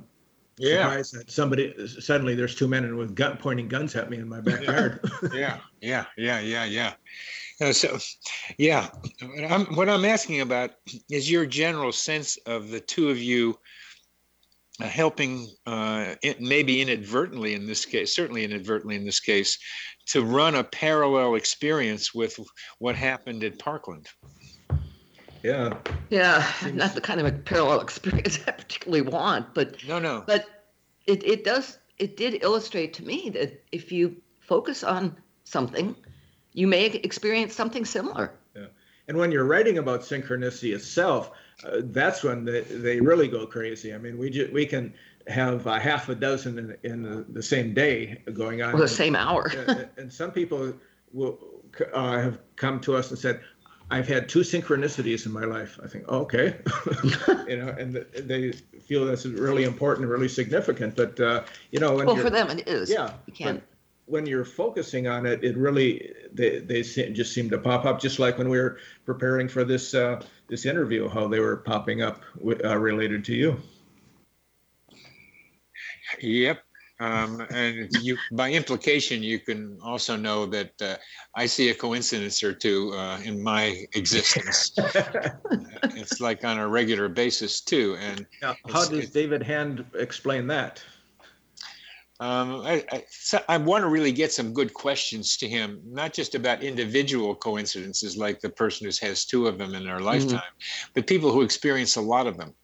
[0.57, 0.83] yeah.
[0.83, 4.39] surprised that somebody suddenly there's two men with gun pointing guns at me in my
[4.49, 4.99] backyard.
[5.33, 6.93] yeah, yeah, yeah, yeah, yeah.
[7.59, 7.97] Uh, so,
[8.57, 8.87] yeah,
[9.21, 10.71] what I'm, what I'm asking about
[11.09, 13.57] is your general sense of the two of you
[14.79, 19.57] uh, helping, uh, it, maybe inadvertently in this case, certainly inadvertently in this case,
[20.07, 22.39] to run a parallel experience with
[22.77, 24.07] what happened at Parkland.
[25.43, 25.77] Yeah.
[26.09, 26.75] Yeah, Seems...
[26.75, 30.23] not the kind of a parallel experience I particularly want, but no, no.
[30.27, 30.45] But
[31.07, 35.95] it, it does it did illustrate to me that if you focus on something
[36.57, 38.33] you may experience something similar.
[38.55, 38.65] Yeah.
[39.07, 41.29] And when you're writing about synchronicity itself,
[41.63, 43.93] uh, that's when they, they really go crazy.
[43.93, 44.91] I mean, we ju- we can
[45.27, 48.73] have a half a dozen in, in the, the same day going on.
[48.73, 49.53] Well, the same hour.
[49.67, 50.73] and, and some people
[51.13, 51.37] will
[51.93, 53.39] uh, have come to us and said,
[53.91, 55.79] I've had two synchronicities in my life.
[55.81, 56.57] I think, oh, okay,
[57.47, 60.95] you know, and they feel that's really important, really significant.
[60.95, 62.89] But uh, you know, well, for them it is.
[62.89, 63.63] Yeah, you can't
[64.07, 67.99] when you're focusing on it, it really they, they just seem to pop up.
[67.99, 72.01] Just like when we were preparing for this uh, this interview, how they were popping
[72.01, 72.21] up
[72.63, 73.57] uh, related to you.
[76.21, 76.63] Yep,
[76.99, 80.95] Um, and you, by implication, you can also know that uh,
[81.35, 84.71] I see a coincidence or two uh, in my existence.
[85.83, 87.97] it's like on a regular basis too.
[87.99, 90.81] And now, how does David Hand explain that?
[92.19, 96.13] Um, I, I, so I, want to really get some good questions to him, not
[96.13, 100.05] just about individual coincidences like the person who has two of them in their mm-hmm.
[100.05, 100.91] lifetime, mm-hmm.
[100.95, 102.55] but people who experience a lot of them.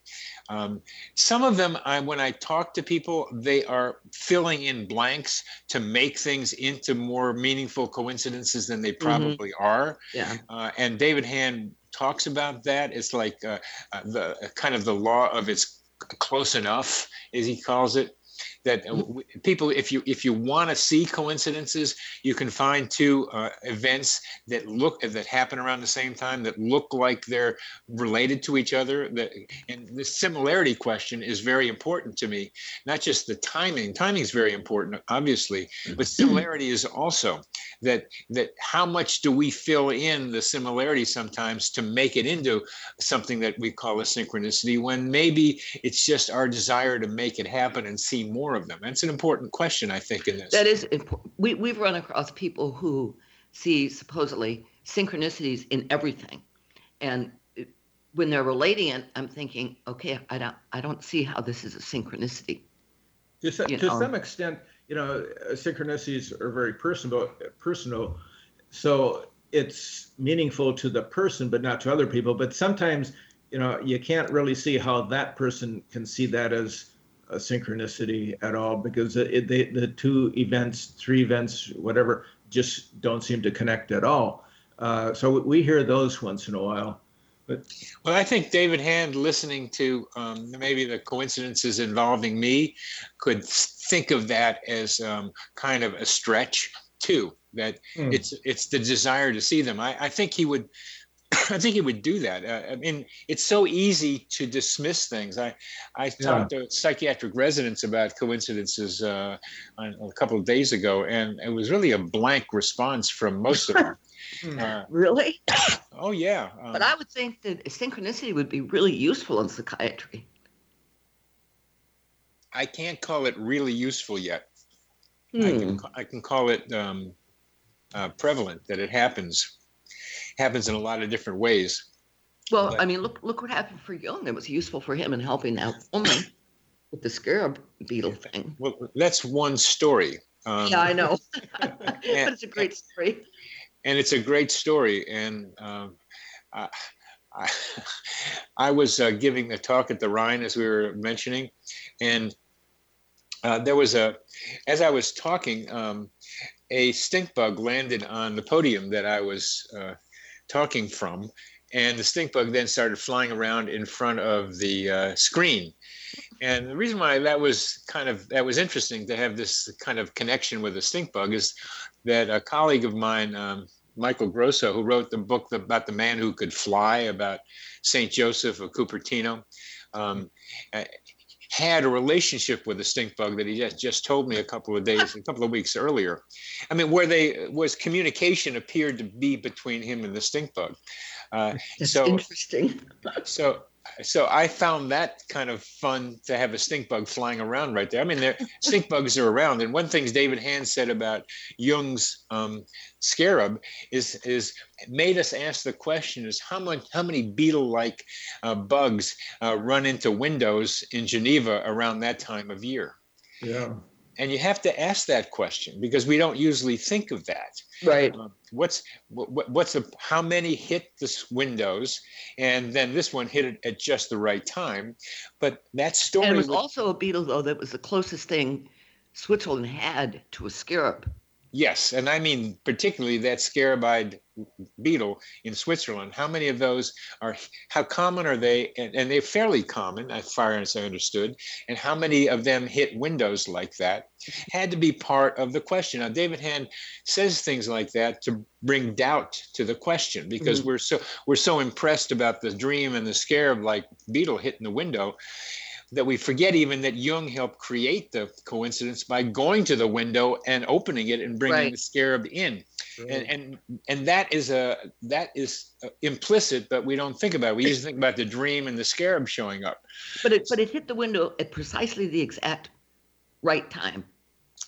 [0.49, 0.81] Um,
[1.15, 5.79] some of them, I, when I talk to people, they are filling in blanks to
[5.79, 9.07] make things into more meaningful coincidences than they mm-hmm.
[9.07, 9.63] probably mm-hmm.
[9.63, 9.99] are.
[10.15, 10.35] Yeah.
[10.49, 12.91] Uh, and David Hand talks about that.
[12.91, 13.59] It's like uh,
[13.91, 15.81] uh, the kind of the law of it's
[16.19, 18.17] close enough, as he calls it
[18.65, 18.85] that
[19.43, 24.21] people if you if you want to see coincidences you can find two uh, events
[24.47, 27.57] that look that happen around the same time that look like they're
[27.89, 29.31] related to each other that
[29.69, 32.51] and the similarity question is very important to me.
[32.85, 37.41] Not just the timing timing is very important obviously but similarity is also
[37.81, 42.61] that that how much do we fill in the similarity sometimes to make it into
[42.99, 47.47] something that we call a synchronicity when maybe it's just our desire to make it
[47.47, 48.79] happen and see more of them?
[48.81, 50.51] That's an important question, I think, in this.
[50.51, 51.33] That is important.
[51.37, 53.15] We, we've run across people who
[53.51, 56.41] see supposedly synchronicities in everything.
[57.01, 57.31] And
[58.13, 61.75] when they're relating it, I'm thinking, okay, I don't, I don't see how this is
[61.75, 62.61] a synchronicity.
[63.41, 67.29] To, some, to some extent, you know, synchronicities are very personal.
[67.59, 68.17] Personal,
[68.69, 72.33] so it's meaningful to the person, but not to other people.
[72.33, 73.13] But sometimes,
[73.51, 76.85] you know, you can't really see how that person can see that as
[77.33, 83.23] a synchronicity at all because it, they, the two events, three events, whatever, just don't
[83.23, 84.45] seem to connect at all.
[84.79, 87.01] Uh, so we hear those once in a while.
[87.45, 87.63] But
[88.05, 92.75] well, I think David Hand, listening to um, maybe the coincidences involving me,
[93.17, 97.33] could think of that as um, kind of a stretch too.
[97.53, 98.13] That mm.
[98.13, 99.79] it's it's the desire to see them.
[99.79, 100.69] I, I think he would
[101.49, 102.45] I think he would do that.
[102.45, 105.37] Uh, I mean, it's so easy to dismiss things.
[105.37, 105.55] I,
[105.95, 106.11] I yeah.
[106.19, 109.37] talked to psychiatric residents about coincidences uh,
[109.79, 113.75] a couple of days ago, and it was really a blank response from most of
[113.75, 113.97] them.
[114.41, 114.57] Hmm.
[114.57, 115.41] uh, really?
[115.95, 116.49] Oh yeah.
[116.63, 120.25] Um, but I would think that synchronicity would be really useful in psychiatry.
[122.51, 124.47] I can't call it really useful yet.
[125.33, 125.43] Hmm.
[125.43, 127.13] I can I can call it um,
[127.93, 129.59] uh, prevalent that it happens
[130.37, 131.83] happens in a lot of different ways.
[132.51, 134.27] Well, but, I mean, look look what happened for Jung.
[134.27, 136.23] It was useful for him in helping that woman
[136.91, 138.55] with the scarab beetle thing.
[138.59, 140.19] Well, that's one story.
[140.45, 141.17] Um, yeah, I know,
[141.61, 143.23] and, but it's a great story.
[143.85, 145.95] And it's a great story, and um,
[146.53, 146.69] I,
[147.33, 147.49] I,
[148.57, 151.49] I, was uh, giving a talk at the Rhine as we were mentioning,
[151.99, 152.35] and
[153.43, 154.15] uh, there was a,
[154.67, 156.09] as I was talking, um,
[156.71, 159.93] a stink bug landed on the podium that I was uh,
[160.53, 161.29] talking from.
[161.73, 165.73] And the stink bug then started flying around in front of the uh, screen.
[166.41, 169.97] And the reason why that was kind of that was interesting to have this kind
[169.97, 171.55] of connection with the stink bug is
[172.05, 173.65] that a colleague of mine, um,
[173.97, 177.39] Michael Grosso, who wrote the book about the man who could fly, about
[177.81, 179.43] Saint Joseph of Cupertino,
[179.93, 180.29] um,
[181.53, 184.75] had a relationship with the stink bug that he just, just told me a couple
[184.75, 186.21] of days, a couple of weeks earlier.
[186.71, 190.75] I mean, where they was communication appeared to be between him and the stink bug.
[191.31, 192.81] Uh, That's so interesting.
[193.23, 193.63] so
[194.01, 197.89] so I found that kind of fun to have a stink bug flying around right
[197.89, 198.01] there.
[198.01, 201.23] I mean, there stink bugs are around, and one thing David Hand said about
[201.57, 202.63] Jung's um,
[202.99, 203.61] scarab
[203.91, 204.53] is is
[204.87, 208.03] made us ask the question: is how much how many beetle-like
[208.43, 212.95] uh, bugs uh, run into windows in Geneva around that time of year?
[213.41, 213.73] Yeah.
[214.19, 217.61] And you have to ask that question because we don't usually think of that.
[217.83, 218.15] Right.
[218.15, 221.99] Uh, what's what, what's the how many hit this windows,
[222.37, 224.95] and then this one hit it at just the right time.
[225.39, 226.27] But that story.
[226.27, 228.69] And it was, was also a beetle though that was the closest thing
[229.13, 231.11] Switzerland had to a scarab.
[231.55, 234.17] Yes, and I mean particularly that scarabaeid
[234.81, 236.11] beetle in Switzerland.
[236.11, 236.91] How many of those
[237.21, 237.37] are?
[237.69, 238.73] How common are they?
[238.75, 241.35] And, and they're fairly common, as far as I understood.
[241.69, 244.05] And how many of them hit windows like that?
[244.51, 245.99] Had to be part of the question.
[245.99, 246.69] Now, David Hand
[247.05, 250.69] says things like that to bring doubt to the question because mm-hmm.
[250.69, 255.15] we're so we're so impressed about the dream and the scarab-like beetle hitting the window
[255.93, 260.37] that we forget even that Jung helped create the coincidence by going to the window
[260.47, 261.71] and opening it and bringing right.
[261.71, 262.63] the scarab in.
[262.99, 263.09] Right.
[263.09, 267.51] And, and and that is a that is uh, implicit, but we don't think about
[267.51, 267.55] it.
[267.55, 269.81] We usually think about the dream and the scarab showing up.
[270.21, 272.69] But it but it hit the window at precisely the exact
[273.41, 274.03] right time.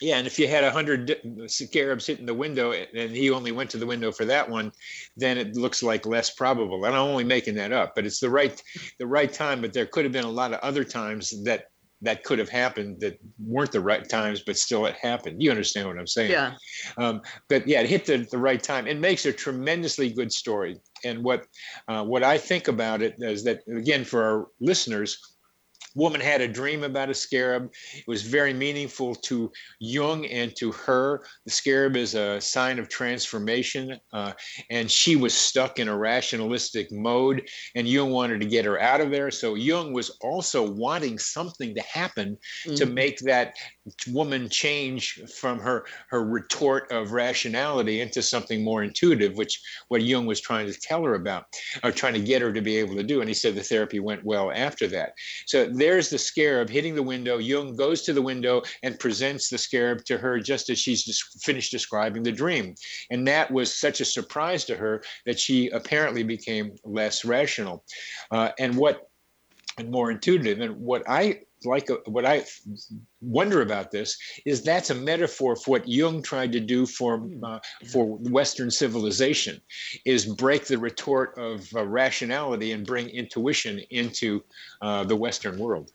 [0.02, 1.16] Yeah, and if you had a hundred
[1.48, 4.72] scarabs hitting the window, and he only went to the window for that one,
[5.16, 6.84] then it looks like less probable.
[6.84, 8.62] And I'm only making that up, but it's the right,
[9.00, 9.62] the right time.
[9.62, 11.66] But there could have been a lot of other times that
[12.02, 15.42] that could have happened that weren't the right times, but still it happened.
[15.42, 16.32] You understand what I'm saying?
[16.32, 16.54] Yeah.
[16.98, 18.88] Um, but yeah, it hit the, the right time.
[18.88, 20.78] It makes a tremendously good story.
[21.04, 21.46] And what
[21.88, 25.35] uh, what I think about it is that again for our listeners
[25.96, 27.72] woman had a dream about a scarab.
[27.96, 31.24] It was very meaningful to Jung and to her.
[31.46, 34.34] The scarab is a sign of transformation, uh,
[34.70, 39.02] and she was stuck in a rationalistic mode, and Jung wanted to get her out
[39.02, 39.32] of there.
[39.32, 42.76] So Jung was also wanting something to happen mm-hmm.
[42.76, 43.56] to make that
[44.12, 50.26] woman change from her her retort of rationality into something more intuitive, which what Jung
[50.26, 51.46] was trying to tell her about,
[51.84, 53.22] or trying to get her to be able to do.
[53.22, 55.14] And he said the therapy went well after that.
[55.46, 57.38] So there's the scarab hitting the window.
[57.38, 61.44] Jung goes to the window and presents the scarab to her just as she's just
[61.44, 62.74] finished describing the dream.
[63.12, 67.86] And that was such a surprise to her that she apparently became less rational.
[68.32, 69.12] Uh, and what
[69.78, 70.60] and more intuitive.
[70.60, 72.44] And what I like a, what I
[73.22, 77.44] wonder about this is that's a metaphor for what Jung tried to do for hmm.
[77.44, 77.60] uh,
[77.92, 79.62] for Western civilization,
[80.06, 84.44] is break the retort of uh, rationality and bring intuition into
[84.82, 85.92] uh, the Western world.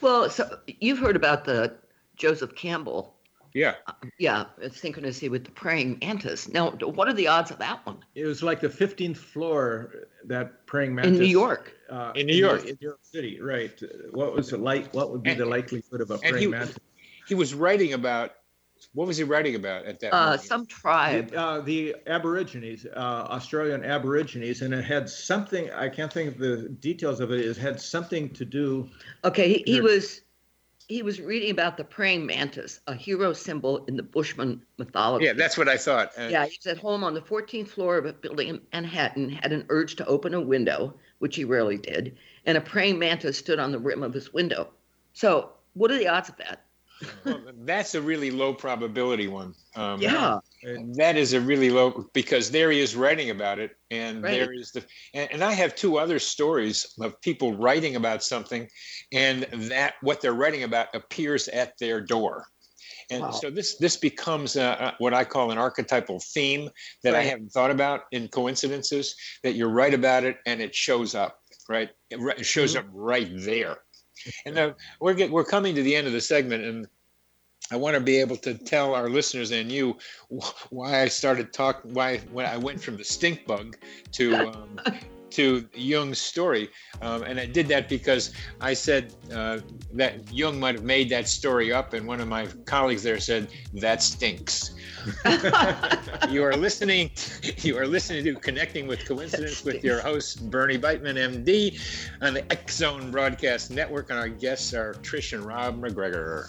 [0.00, 1.76] Well, so you've heard about the
[2.16, 3.14] Joseph Campbell.
[3.54, 3.74] Yeah.
[3.86, 6.48] Uh, yeah, synchronicity with the praying mantis.
[6.48, 7.98] Now, what are the odds of that one?
[8.14, 11.72] It was like the 15th floor that praying mantis in New York.
[11.88, 13.80] Uh, in New York, in New York City, right?
[14.12, 14.92] What was the light?
[14.94, 16.78] What would be and, the likelihood of a praying he, mantis?
[17.26, 18.32] He was writing about.
[18.94, 20.14] What was he writing about at that?
[20.14, 21.32] Uh, some tribe.
[21.32, 25.70] The, uh, the Aborigines, uh, Australian Aborigines, and it had something.
[25.72, 27.40] I can't think of the details of it.
[27.40, 28.88] It had something to do.
[29.22, 30.22] Okay, he, he was
[30.90, 35.24] he was reading about the praying mantis, a hero symbol in the Bushman mythology.
[35.24, 36.10] Yeah, that's what I thought.
[36.18, 39.52] Uh, yeah, he's at home on the 14th floor of a building in Manhattan, had
[39.52, 43.60] an urge to open a window, which he rarely did, and a praying mantis stood
[43.60, 44.68] on the rim of his window.
[45.12, 46.64] So, what are the odds of that?
[47.24, 49.54] Well, that's a really low probability one.
[49.76, 50.38] Um, yeah,
[50.96, 54.32] that is a really low because there he is writing about it, and right.
[54.32, 54.84] there is the
[55.14, 58.68] and, and, I have two other stories of people writing about something,
[59.12, 62.46] and that what they're writing about appears at their door.
[63.10, 63.30] And wow.
[63.30, 66.70] so this this becomes a, what I call an archetypal theme
[67.02, 67.20] that right.
[67.20, 69.14] I haven't thought about in coincidences.
[69.42, 71.38] That you write about it and it shows up,
[71.68, 71.90] right?
[72.10, 72.86] It, shows mm-hmm.
[72.86, 73.78] up right there.
[74.46, 76.86] And we're get, we're coming to the end of the segment, and
[77.70, 79.96] I want to be able to tell our listeners and you
[80.70, 83.76] why I started talking, why when I went from the stink bug
[84.12, 84.80] to um,
[85.32, 86.70] to Jung's story,
[87.02, 89.60] um, and I did that because I said uh,
[89.94, 93.48] that Jung might have made that story up, and one of my colleagues there said
[93.74, 94.74] that stinks.
[96.28, 97.10] you are listening.
[97.58, 101.80] You are listening to Connecting with Coincidence with your host Bernie Beitman, MD,
[102.20, 106.48] on the X Zone Broadcast Network, and our guests are Trish and Rob MacGregor.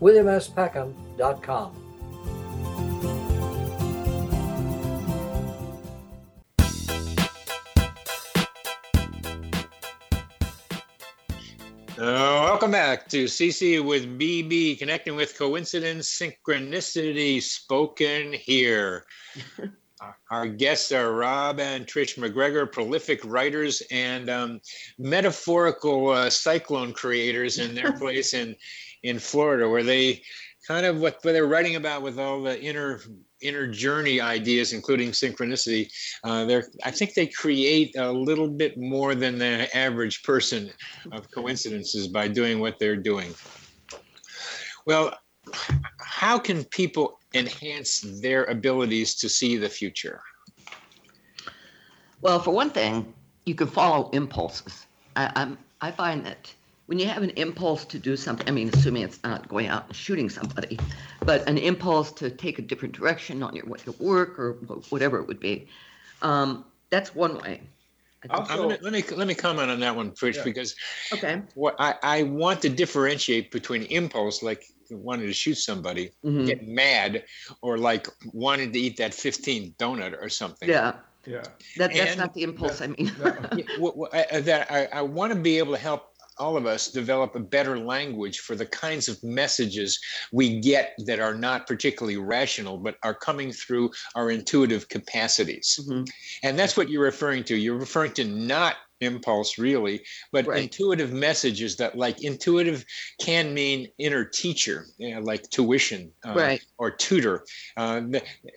[0.00, 1.76] williamspeckham.com.
[12.00, 19.04] Uh, welcome back to CC with BB, connecting with coincidence, synchronicity, spoken here.
[20.30, 24.60] Our guests are Rob and Trish MacGregor, prolific writers and um,
[24.98, 28.56] metaphorical uh, cyclone creators in their place in
[29.02, 30.22] in Florida, where they
[30.66, 33.00] kind of what they're writing about with all the inner
[33.40, 35.90] inner journey ideas, including synchronicity.
[36.24, 40.70] Uh, they're I think they create a little bit more than the average person
[41.12, 43.34] of coincidences by doing what they're doing.
[44.86, 45.14] Well,
[45.98, 50.20] how can people enhance their abilities to see the future?
[52.20, 53.14] Well, for one thing,
[53.46, 54.86] you can follow impulses.
[55.16, 56.52] I, I'm, I find that
[56.90, 59.86] when you have an impulse to do something, I mean, assuming it's not going out
[59.86, 60.76] and shooting somebody,
[61.24, 64.54] but an impulse to take a different direction on your way to work or
[64.88, 65.68] whatever it would be,
[66.20, 67.60] um, that's one way.
[68.28, 70.42] Also, gonna, let me let me comment on that one, Trish, yeah.
[70.42, 70.74] because
[71.12, 76.44] okay, what I, I want to differentiate between impulse, like wanting to shoot somebody, mm-hmm.
[76.44, 77.22] get mad,
[77.62, 80.68] or like wanting to eat that 15 donut or something.
[80.68, 80.94] Yeah.
[81.26, 81.42] Yeah.
[81.76, 82.80] That, that's and, not the impulse.
[82.80, 86.09] I mean, that I, I want to be able to help
[86.40, 90.00] all of us develop a better language for the kinds of messages
[90.32, 96.04] we get that are not particularly rational but are coming through our intuitive capacities mm-hmm.
[96.42, 100.62] and that's what you're referring to you're referring to not impulse really but right.
[100.62, 102.84] intuitive messages that like intuitive
[103.20, 106.64] can mean inner teacher you know, like tuition uh, right.
[106.78, 107.44] or tutor
[107.76, 108.00] uh,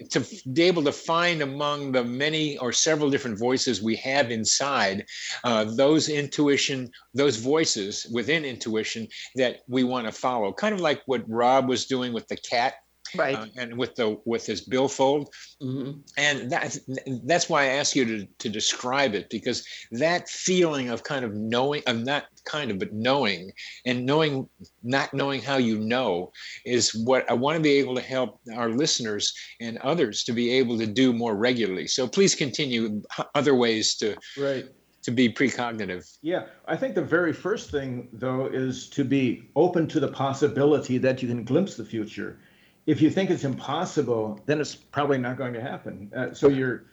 [0.10, 5.06] to be able to find among the many or several different voices we have inside
[5.44, 11.02] uh, those intuition those voices within intuition that we want to follow kind of like
[11.06, 12.76] what rob was doing with the cat
[13.16, 13.36] right.
[13.36, 15.30] uh, and with the with his billfold.
[15.62, 16.00] Mm-hmm.
[16.18, 16.78] and that
[17.26, 21.34] that's why i ask you to to describe it because that feeling of kind of
[21.34, 23.52] knowing of not kind of but knowing
[23.86, 24.50] and knowing
[24.84, 26.32] not knowing how you know
[26.66, 30.52] is what i want to be able to help our listeners and others to be
[30.52, 31.88] able to do more regularly.
[31.88, 33.02] So please continue
[33.36, 34.66] other ways to right.
[35.04, 36.06] to be precognitive.
[36.22, 40.98] Yeah, I think the very first thing, though, is to be open to the possibility
[41.00, 42.40] that you can glimpse the future
[42.86, 46.12] if you think it's impossible, then it's probably not going to happen.
[46.16, 46.86] Uh, so your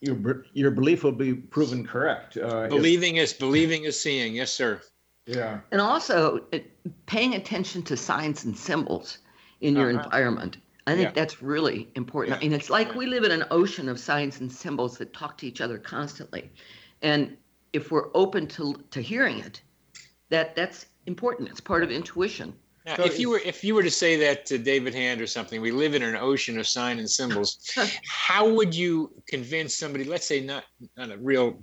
[0.00, 2.36] your your belief will be proven correct.
[2.36, 4.34] Uh, believing if, is believing is seeing.
[4.34, 4.80] Yes, sir.
[5.26, 5.60] Yeah.
[5.70, 6.70] And also it,
[7.06, 9.18] paying attention to signs and symbols
[9.60, 10.02] in your uh-huh.
[10.04, 10.56] environment.
[10.86, 11.12] I think yeah.
[11.12, 12.34] that's really important.
[12.34, 12.46] Yeah.
[12.46, 15.36] I mean, it's like we live in an ocean of signs and symbols that talk
[15.38, 16.50] to each other constantly,
[17.02, 17.36] and
[17.72, 19.60] if we're open to to hearing it,
[20.30, 21.48] that that's important.
[21.50, 22.54] It's part of intuition.
[22.86, 25.26] Now, so if you were if you were to say that to David Hand or
[25.26, 27.58] something, we live in an ocean of sign and symbols.
[28.08, 30.04] how would you convince somebody?
[30.04, 30.64] Let's say not
[30.96, 31.60] not a real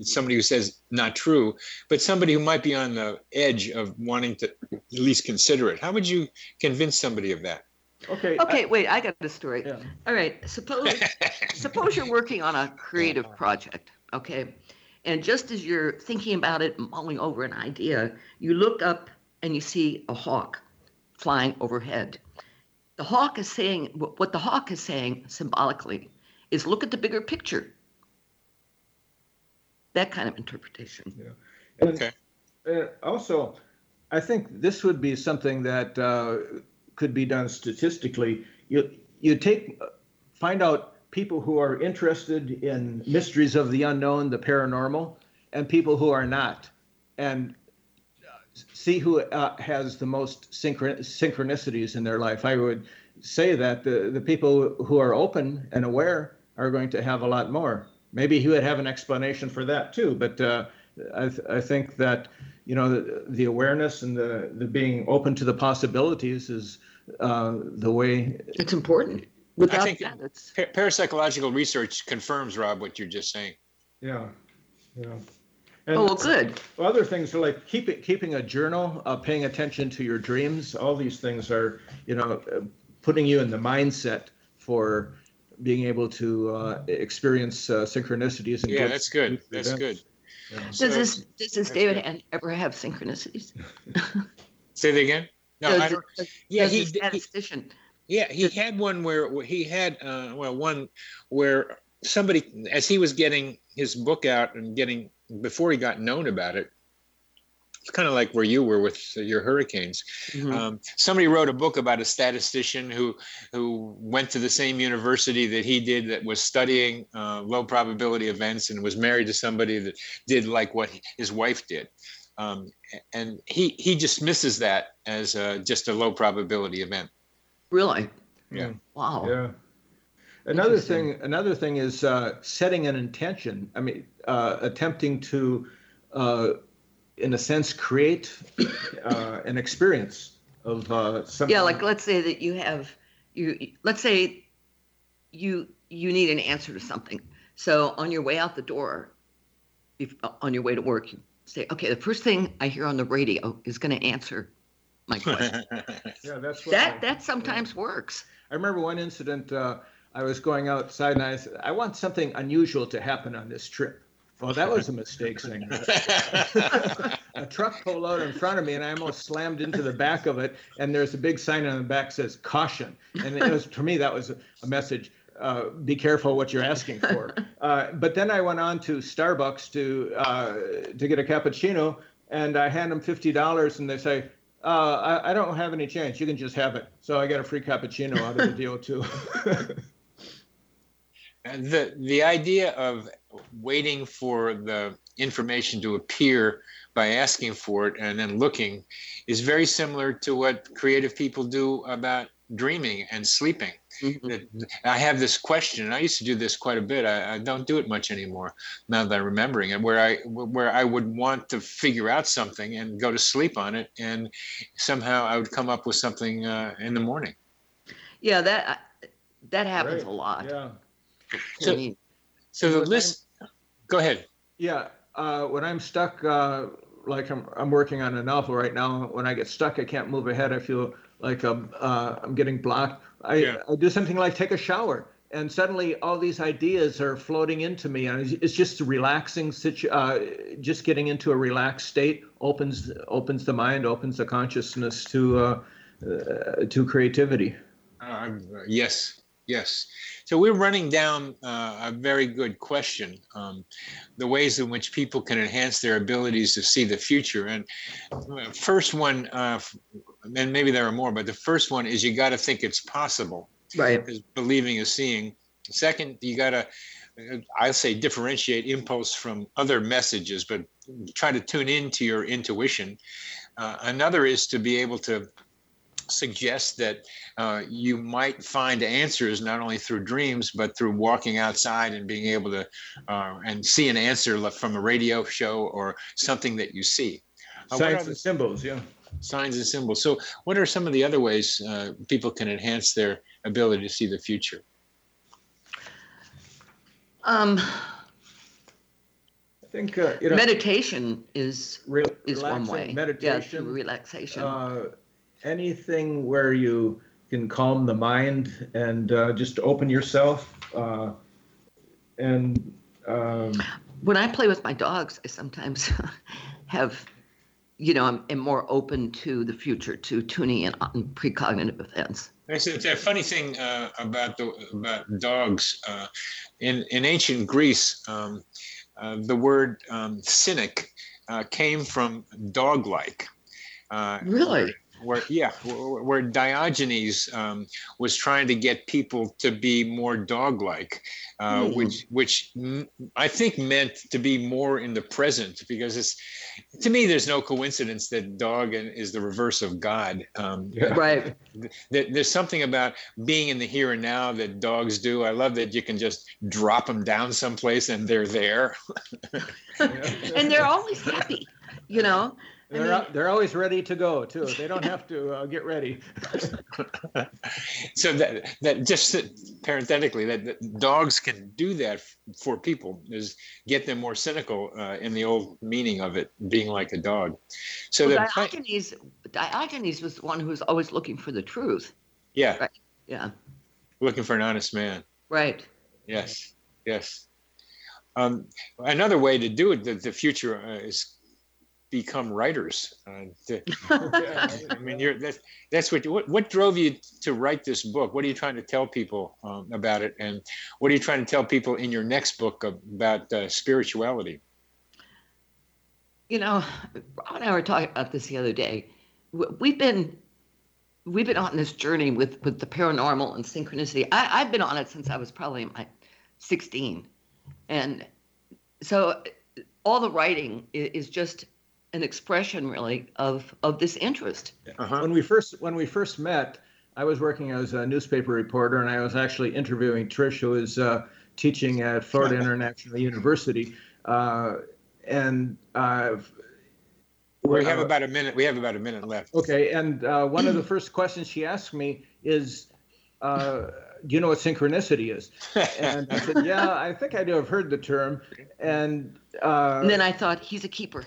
[0.00, 1.54] somebody who says not true,
[1.88, 5.80] but somebody who might be on the edge of wanting to at least consider it.
[5.80, 6.28] How would you
[6.60, 7.64] convince somebody of that?
[8.08, 8.38] Okay.
[8.38, 8.64] Okay.
[8.64, 9.64] I, wait, I got the story.
[9.66, 9.78] Yeah.
[10.06, 10.48] All right.
[10.48, 10.94] Suppose
[11.54, 13.90] suppose you're working on a creative project.
[14.12, 14.54] Okay.
[15.04, 19.10] And just as you're thinking about it, mulling over an idea, you look up
[19.42, 20.60] and you see a hawk
[21.14, 22.18] flying overhead.
[22.96, 26.10] The hawk is saying what the hawk is saying symbolically
[26.50, 27.74] is look at the bigger picture.
[29.92, 31.14] That kind of interpretation.
[31.16, 31.30] Yeah.
[31.80, 32.10] And, Okay.
[32.66, 33.56] uh, also,
[34.10, 36.38] I think this would be something that uh,
[36.96, 38.44] could be done statistically.
[38.68, 39.80] You you take
[40.34, 45.16] find out people who are interested in mysteries of the unknown, the paranormal,
[45.52, 46.68] and people who are not,
[47.16, 47.54] and
[48.72, 52.44] see who uh, has the most synchron- synchronicities in their life.
[52.44, 52.86] I would
[53.20, 57.26] say that the, the people who are open and aware are going to have a
[57.26, 57.88] lot more.
[58.12, 60.66] Maybe he would have an explanation for that too, but uh,
[61.14, 62.28] I, th- I think that
[62.64, 66.78] you know the, the awareness and the, the being open to the possibilities is
[67.20, 68.40] uh, the way.
[68.48, 69.26] It's important.
[69.56, 73.54] Without I think that, it's parapsychological research confirms, Rob, what you're just saying.
[74.00, 74.28] Yeah,
[74.96, 75.16] yeah.
[75.88, 76.60] Oh well, good.
[76.78, 80.74] Other things are like keep it, keeping a journal, uh, paying attention to your dreams.
[80.74, 82.60] All these things are, you know, uh,
[83.02, 84.26] putting you in the mindset
[84.56, 85.14] for
[85.62, 88.62] being able to uh, experience uh, synchronicities.
[88.62, 89.42] And Yeah, good- that's good.
[89.50, 89.80] That's events.
[89.80, 90.02] good.
[90.70, 92.04] Does So- this does this David good.
[92.04, 93.52] Hand ever have synchronicities?
[94.74, 95.28] Say that again.
[95.60, 96.04] No, does, I don't.
[96.16, 97.62] does- Yeah, does he the did- he-
[98.06, 100.88] Yeah, he had one where where he had uh, well one
[101.28, 105.10] where somebody as he was getting his book out and getting
[105.40, 106.70] before he got known about it.
[107.80, 110.04] It's kind of like where you were with your hurricanes.
[110.32, 110.52] Mhm.
[110.52, 113.16] Um, somebody wrote a book about a statistician who
[113.52, 118.28] who went to the same university that he did that was studying uh, low probability
[118.28, 121.88] events and was married to somebody that did like what his wife did.
[122.36, 122.70] Um,
[123.14, 127.08] and he he dismisses that as uh, just a low probability event.
[127.70, 128.10] Really?
[128.50, 128.72] Yeah.
[128.94, 129.26] Wow.
[129.26, 129.50] Yeah.
[130.46, 133.70] Another thing, another thing is uh, setting an intention.
[133.74, 135.66] I mean, uh, attempting to,
[136.12, 136.48] uh,
[137.16, 138.36] in a sense, create
[139.04, 141.54] uh, an experience of uh, something.
[141.54, 142.94] Yeah, like let's say that you have
[143.34, 144.44] you let's say
[145.32, 147.20] you you need an answer to something.
[147.56, 149.12] So on your way out the door,
[149.98, 152.96] if on your way to work, you say, okay, the first thing I hear on
[152.96, 154.50] the radio is going to answer
[155.08, 155.64] my question.
[156.24, 158.24] Yeah, that's what that I- that sometimes works.
[158.50, 159.52] I remember one incident.
[159.52, 159.78] Uh,
[160.14, 163.68] I was going outside and I said, "I want something unusual to happen on this
[163.68, 164.02] trip."
[164.40, 167.18] Well, that was a mistake that.
[167.34, 170.26] a truck pulled out in front of me and I almost slammed into the back
[170.26, 170.54] of it.
[170.78, 172.96] And there's a big sign on the back says caution.
[173.24, 175.10] And it was to me that was a, message.
[175.40, 177.34] Uh, be careful what you're asking for.
[177.60, 180.52] Uh, but then I went on to Starbucks to uh,
[180.96, 181.96] to get a cappuccino,
[182.28, 184.26] and I hand them fifty dollars, and they say,
[184.64, 186.20] uh, I, I don't have any change.
[186.20, 186.86] You can just have it.
[187.00, 189.04] So I got a free cappuccino out of the deal too.
[191.44, 193.08] The the idea of
[193.60, 196.62] waiting for the information to appear
[196.94, 198.84] by asking for it and then looking
[199.26, 203.72] is very similar to what creative people do about dreaming and sleeping.
[204.00, 204.48] Mhm.
[204.84, 207.04] I have this question, and I used to do this quite a bit.
[207.04, 208.54] I, I don't do it much anymore
[208.88, 209.80] now that I'm remembering it.
[209.82, 213.74] Where I where I would want to figure out something and go to sleep on
[213.74, 214.30] it, and
[214.76, 217.34] somehow I would come up with something uh, in the morning.
[218.20, 218.80] Yeah, that
[219.50, 220.12] that happens Right.
[220.12, 220.44] a lot.
[220.48, 220.70] yeah.
[221.60, 221.96] So- me.
[222.58, 223.26] So the list.
[223.86, 224.26] Go ahead.
[224.58, 226.66] Yeah, uh, when I'm stuck, uh,
[227.06, 229.06] like I'm, I'm working on a novel right now.
[229.12, 230.52] When I get stuck, I can't move ahead.
[230.52, 233.04] I feel like I'm, uh, I'm getting blocked.
[233.22, 233.56] I, Yeah.
[233.70, 237.88] I do something like take a shower, and suddenly all these ideas are floating into
[237.88, 240.18] me, and it's, just a relaxing situ- uh,
[240.58, 245.60] Just getting into a relaxed state opens opens the mind, opens the consciousness to uh,
[246.04, 247.54] uh, to creativity.
[248.00, 248.30] Uh,
[248.66, 249.86] yes, yes.
[250.28, 253.64] So we're running down uh, a very good question: um,
[254.18, 257.46] the ways in which people can enhance their abilities to see the future.
[257.46, 257.64] And
[258.12, 259.58] uh, first one, uh,
[260.36, 262.82] and maybe there are more, but the first one is you got to think it's
[262.82, 263.48] possible.
[263.74, 264.04] Right.
[264.04, 265.34] Because believing is seeing.
[265.70, 266.68] Second, you got to,
[267.58, 270.62] I say, differentiate impulse from other messages, but
[271.14, 272.98] try to tune into your intuition.
[273.56, 275.26] Uh, another is to be able to
[276.10, 277.06] suggest that
[277.36, 282.26] uh, you might find answers not only through dreams but through walking outside and being
[282.26, 282.66] able to
[283.08, 287.22] uh, and see an answer from a radio show or something that you see.
[287.70, 288.80] Uh, Signs the and symbols, yeah.
[289.20, 290.02] signs and symbols.
[290.02, 293.92] So, what are some of the other ways uh, people can enhance their ability to
[293.92, 294.62] see the future?
[297.24, 297.60] Um,
[299.62, 302.88] I think uh, you know meditation is re- is one way.
[302.88, 303.64] Yeah, Meditation.
[303.64, 304.42] through relaxation.
[304.42, 304.84] uh,
[305.44, 311.12] anything where you can calm the mind and uh, just open yourself uh,
[312.18, 312.74] and
[313.06, 313.52] um,
[314.02, 315.90] when I play with my dogs, I sometimes
[316.66, 317.04] have,
[317.78, 322.30] you know, I'm, am more open to the future, to tuning in on precognitive events.
[322.48, 325.80] It's, it's a funny thing uh, about the about dogs.
[325.86, 326.06] Uh,
[326.60, 328.42] in in ancient Greece, um,
[328.96, 330.90] uh, the word um, cynic
[331.28, 333.28] uh, came from dog-like.
[333.90, 334.74] Uh, really?
[335.02, 337.66] Where yeah where diogenes um,
[337.98, 341.02] was trying to get people to be more dog-like
[341.40, 341.76] uh, mm.
[341.76, 342.52] which which
[343.16, 346.16] i think meant to be more in the present because it's
[346.80, 350.24] to me there's no coincidence that dog is the reverse of god.
[350.36, 351.34] Um, right.
[351.90, 352.94] There's something about
[353.24, 355.24] being in the here and now that dogs do.
[355.24, 358.76] I love that you can just drop them down someplace and they're there.
[359.80, 361.46] And they're always happy
[361.88, 362.36] you know
[362.70, 364.44] they're, I mean, they're always ready to go too.
[364.44, 366.00] They don't have to uh, get ready.
[367.94, 369.16] so that that just
[369.62, 372.02] parenthetically that, that, dogs can do that
[372.42, 376.68] for people is get them more cynical uh, in the old meaning of it being
[376.68, 377.38] like a dog.
[377.90, 378.92] So well, Diogenes
[379.32, 381.94] Diogenes was the one who was always looking for the truth.
[382.34, 382.58] Yeah.
[382.58, 382.70] Right.
[383.06, 383.30] Yeah.
[384.00, 385.02] Looking for an honest man.
[385.30, 385.66] Right.
[386.06, 386.54] Yes.
[386.84, 387.28] Yes.
[388.16, 388.46] Um,
[388.78, 391.17] another way to do it, the, the future uh, is
[391.90, 392.94] become writers.
[393.06, 393.62] Uh, to,
[394.70, 395.38] I mean, you're, that's,
[395.70, 398.14] that's what, what, what drove you to write this book?
[398.14, 400.14] What are you trying to tell people um, about it?
[400.20, 400.42] And
[400.78, 404.40] what are you trying to tell people in your next book about uh, spirituality?
[406.28, 406.62] You know,
[406.94, 408.90] Rob and I were talking about this the other day.
[409.32, 410.16] We've been
[411.06, 414.06] we've been on this journey with with the paranormal and synchronicity.
[414.12, 415.86] I, I've been on it since I was probably my
[416.38, 417.06] 16,
[417.70, 418.06] and
[418.82, 419.22] so
[419.84, 421.46] all the writing is just
[421.92, 424.52] an expression really of of this interest.
[424.78, 425.00] Uh-huh.
[425.00, 426.58] When we first when we first met,
[426.96, 430.78] I was working as a newspaper reporter, and I was actually interviewing Trish, who is
[430.78, 433.74] uh, teaching at Florida International University,
[434.04, 434.56] uh,
[435.06, 435.56] and.
[435.74, 436.16] Uh,
[437.44, 438.34] we have about a minute.
[438.34, 439.34] We have about a minute left.
[439.34, 442.66] Okay, and uh, one of the first questions she asked me is,
[443.22, 443.72] uh, "Do
[444.06, 445.30] you know what synchronicity is?"
[445.78, 447.34] And I said, "Yeah, I think I do.
[447.34, 448.20] have heard the term."
[448.58, 451.04] And uh, and then I thought he's a keeper.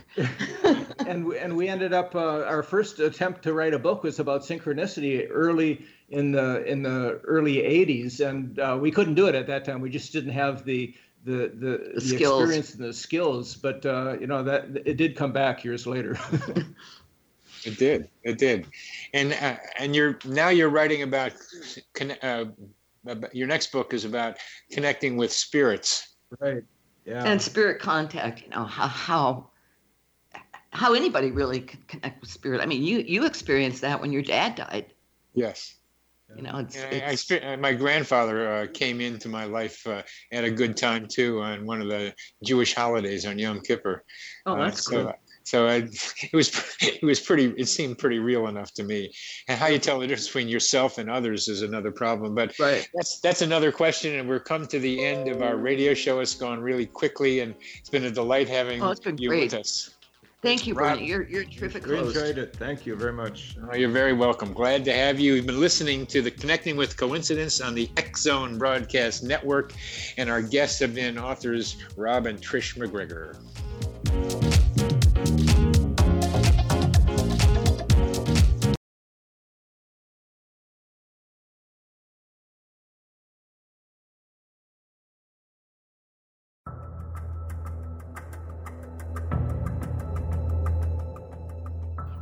[1.06, 4.20] and we, and we ended up uh, our first attempt to write a book was
[4.20, 9.36] about synchronicity early in the in the early 80s, and uh, we couldn't do it
[9.36, 9.82] at that time.
[9.82, 13.56] We just didn't have the the the, the, the experience and the skills.
[13.56, 16.18] But uh, you know that it did come back years later.
[17.66, 18.10] it did.
[18.24, 18.68] It did,
[19.14, 21.34] and uh, and you're now you're writing about.
[22.22, 22.46] Uh,
[23.34, 24.38] your next book is about
[24.72, 26.16] connecting with spirits.
[26.40, 26.64] Right
[27.06, 27.24] yeah.
[27.24, 29.48] and spirit contact you know how how
[30.74, 32.62] how anybody really can connect with spirit.
[32.62, 34.94] I mean you you experienced that when your dad died.
[35.34, 35.76] Yes.
[36.34, 37.30] You know it's, it's...
[37.44, 41.66] I, my grandfather uh, came into my life uh, at a good time too on
[41.66, 44.06] one of the jewish holidays on yom kippur.
[44.46, 45.14] Oh that's uh, so, cool
[45.44, 45.76] so I,
[46.22, 47.54] it was it was pretty.
[47.58, 49.12] It seemed pretty real enough to me.
[49.48, 52.36] And how you tell the difference between yourself and others is another problem.
[52.36, 52.88] But right.
[52.94, 54.16] that's that's another question.
[54.16, 56.20] And we're come to the end of our radio show.
[56.20, 59.52] It's gone really quickly, and it's been a delight having oh, you great.
[59.52, 59.92] with us.
[60.42, 61.06] Thank you, Bernie.
[61.06, 61.86] You're you're terrific.
[61.86, 62.56] We enjoyed it.
[62.56, 63.58] Thank you very much.
[63.70, 64.54] Oh, you're very welcome.
[64.54, 65.36] Glad to have you.
[65.36, 69.74] You've been listening to the Connecting with Coincidence on the X Zone Broadcast Network,
[70.18, 73.38] and our guests have been authors Rob and Trish MacGregor.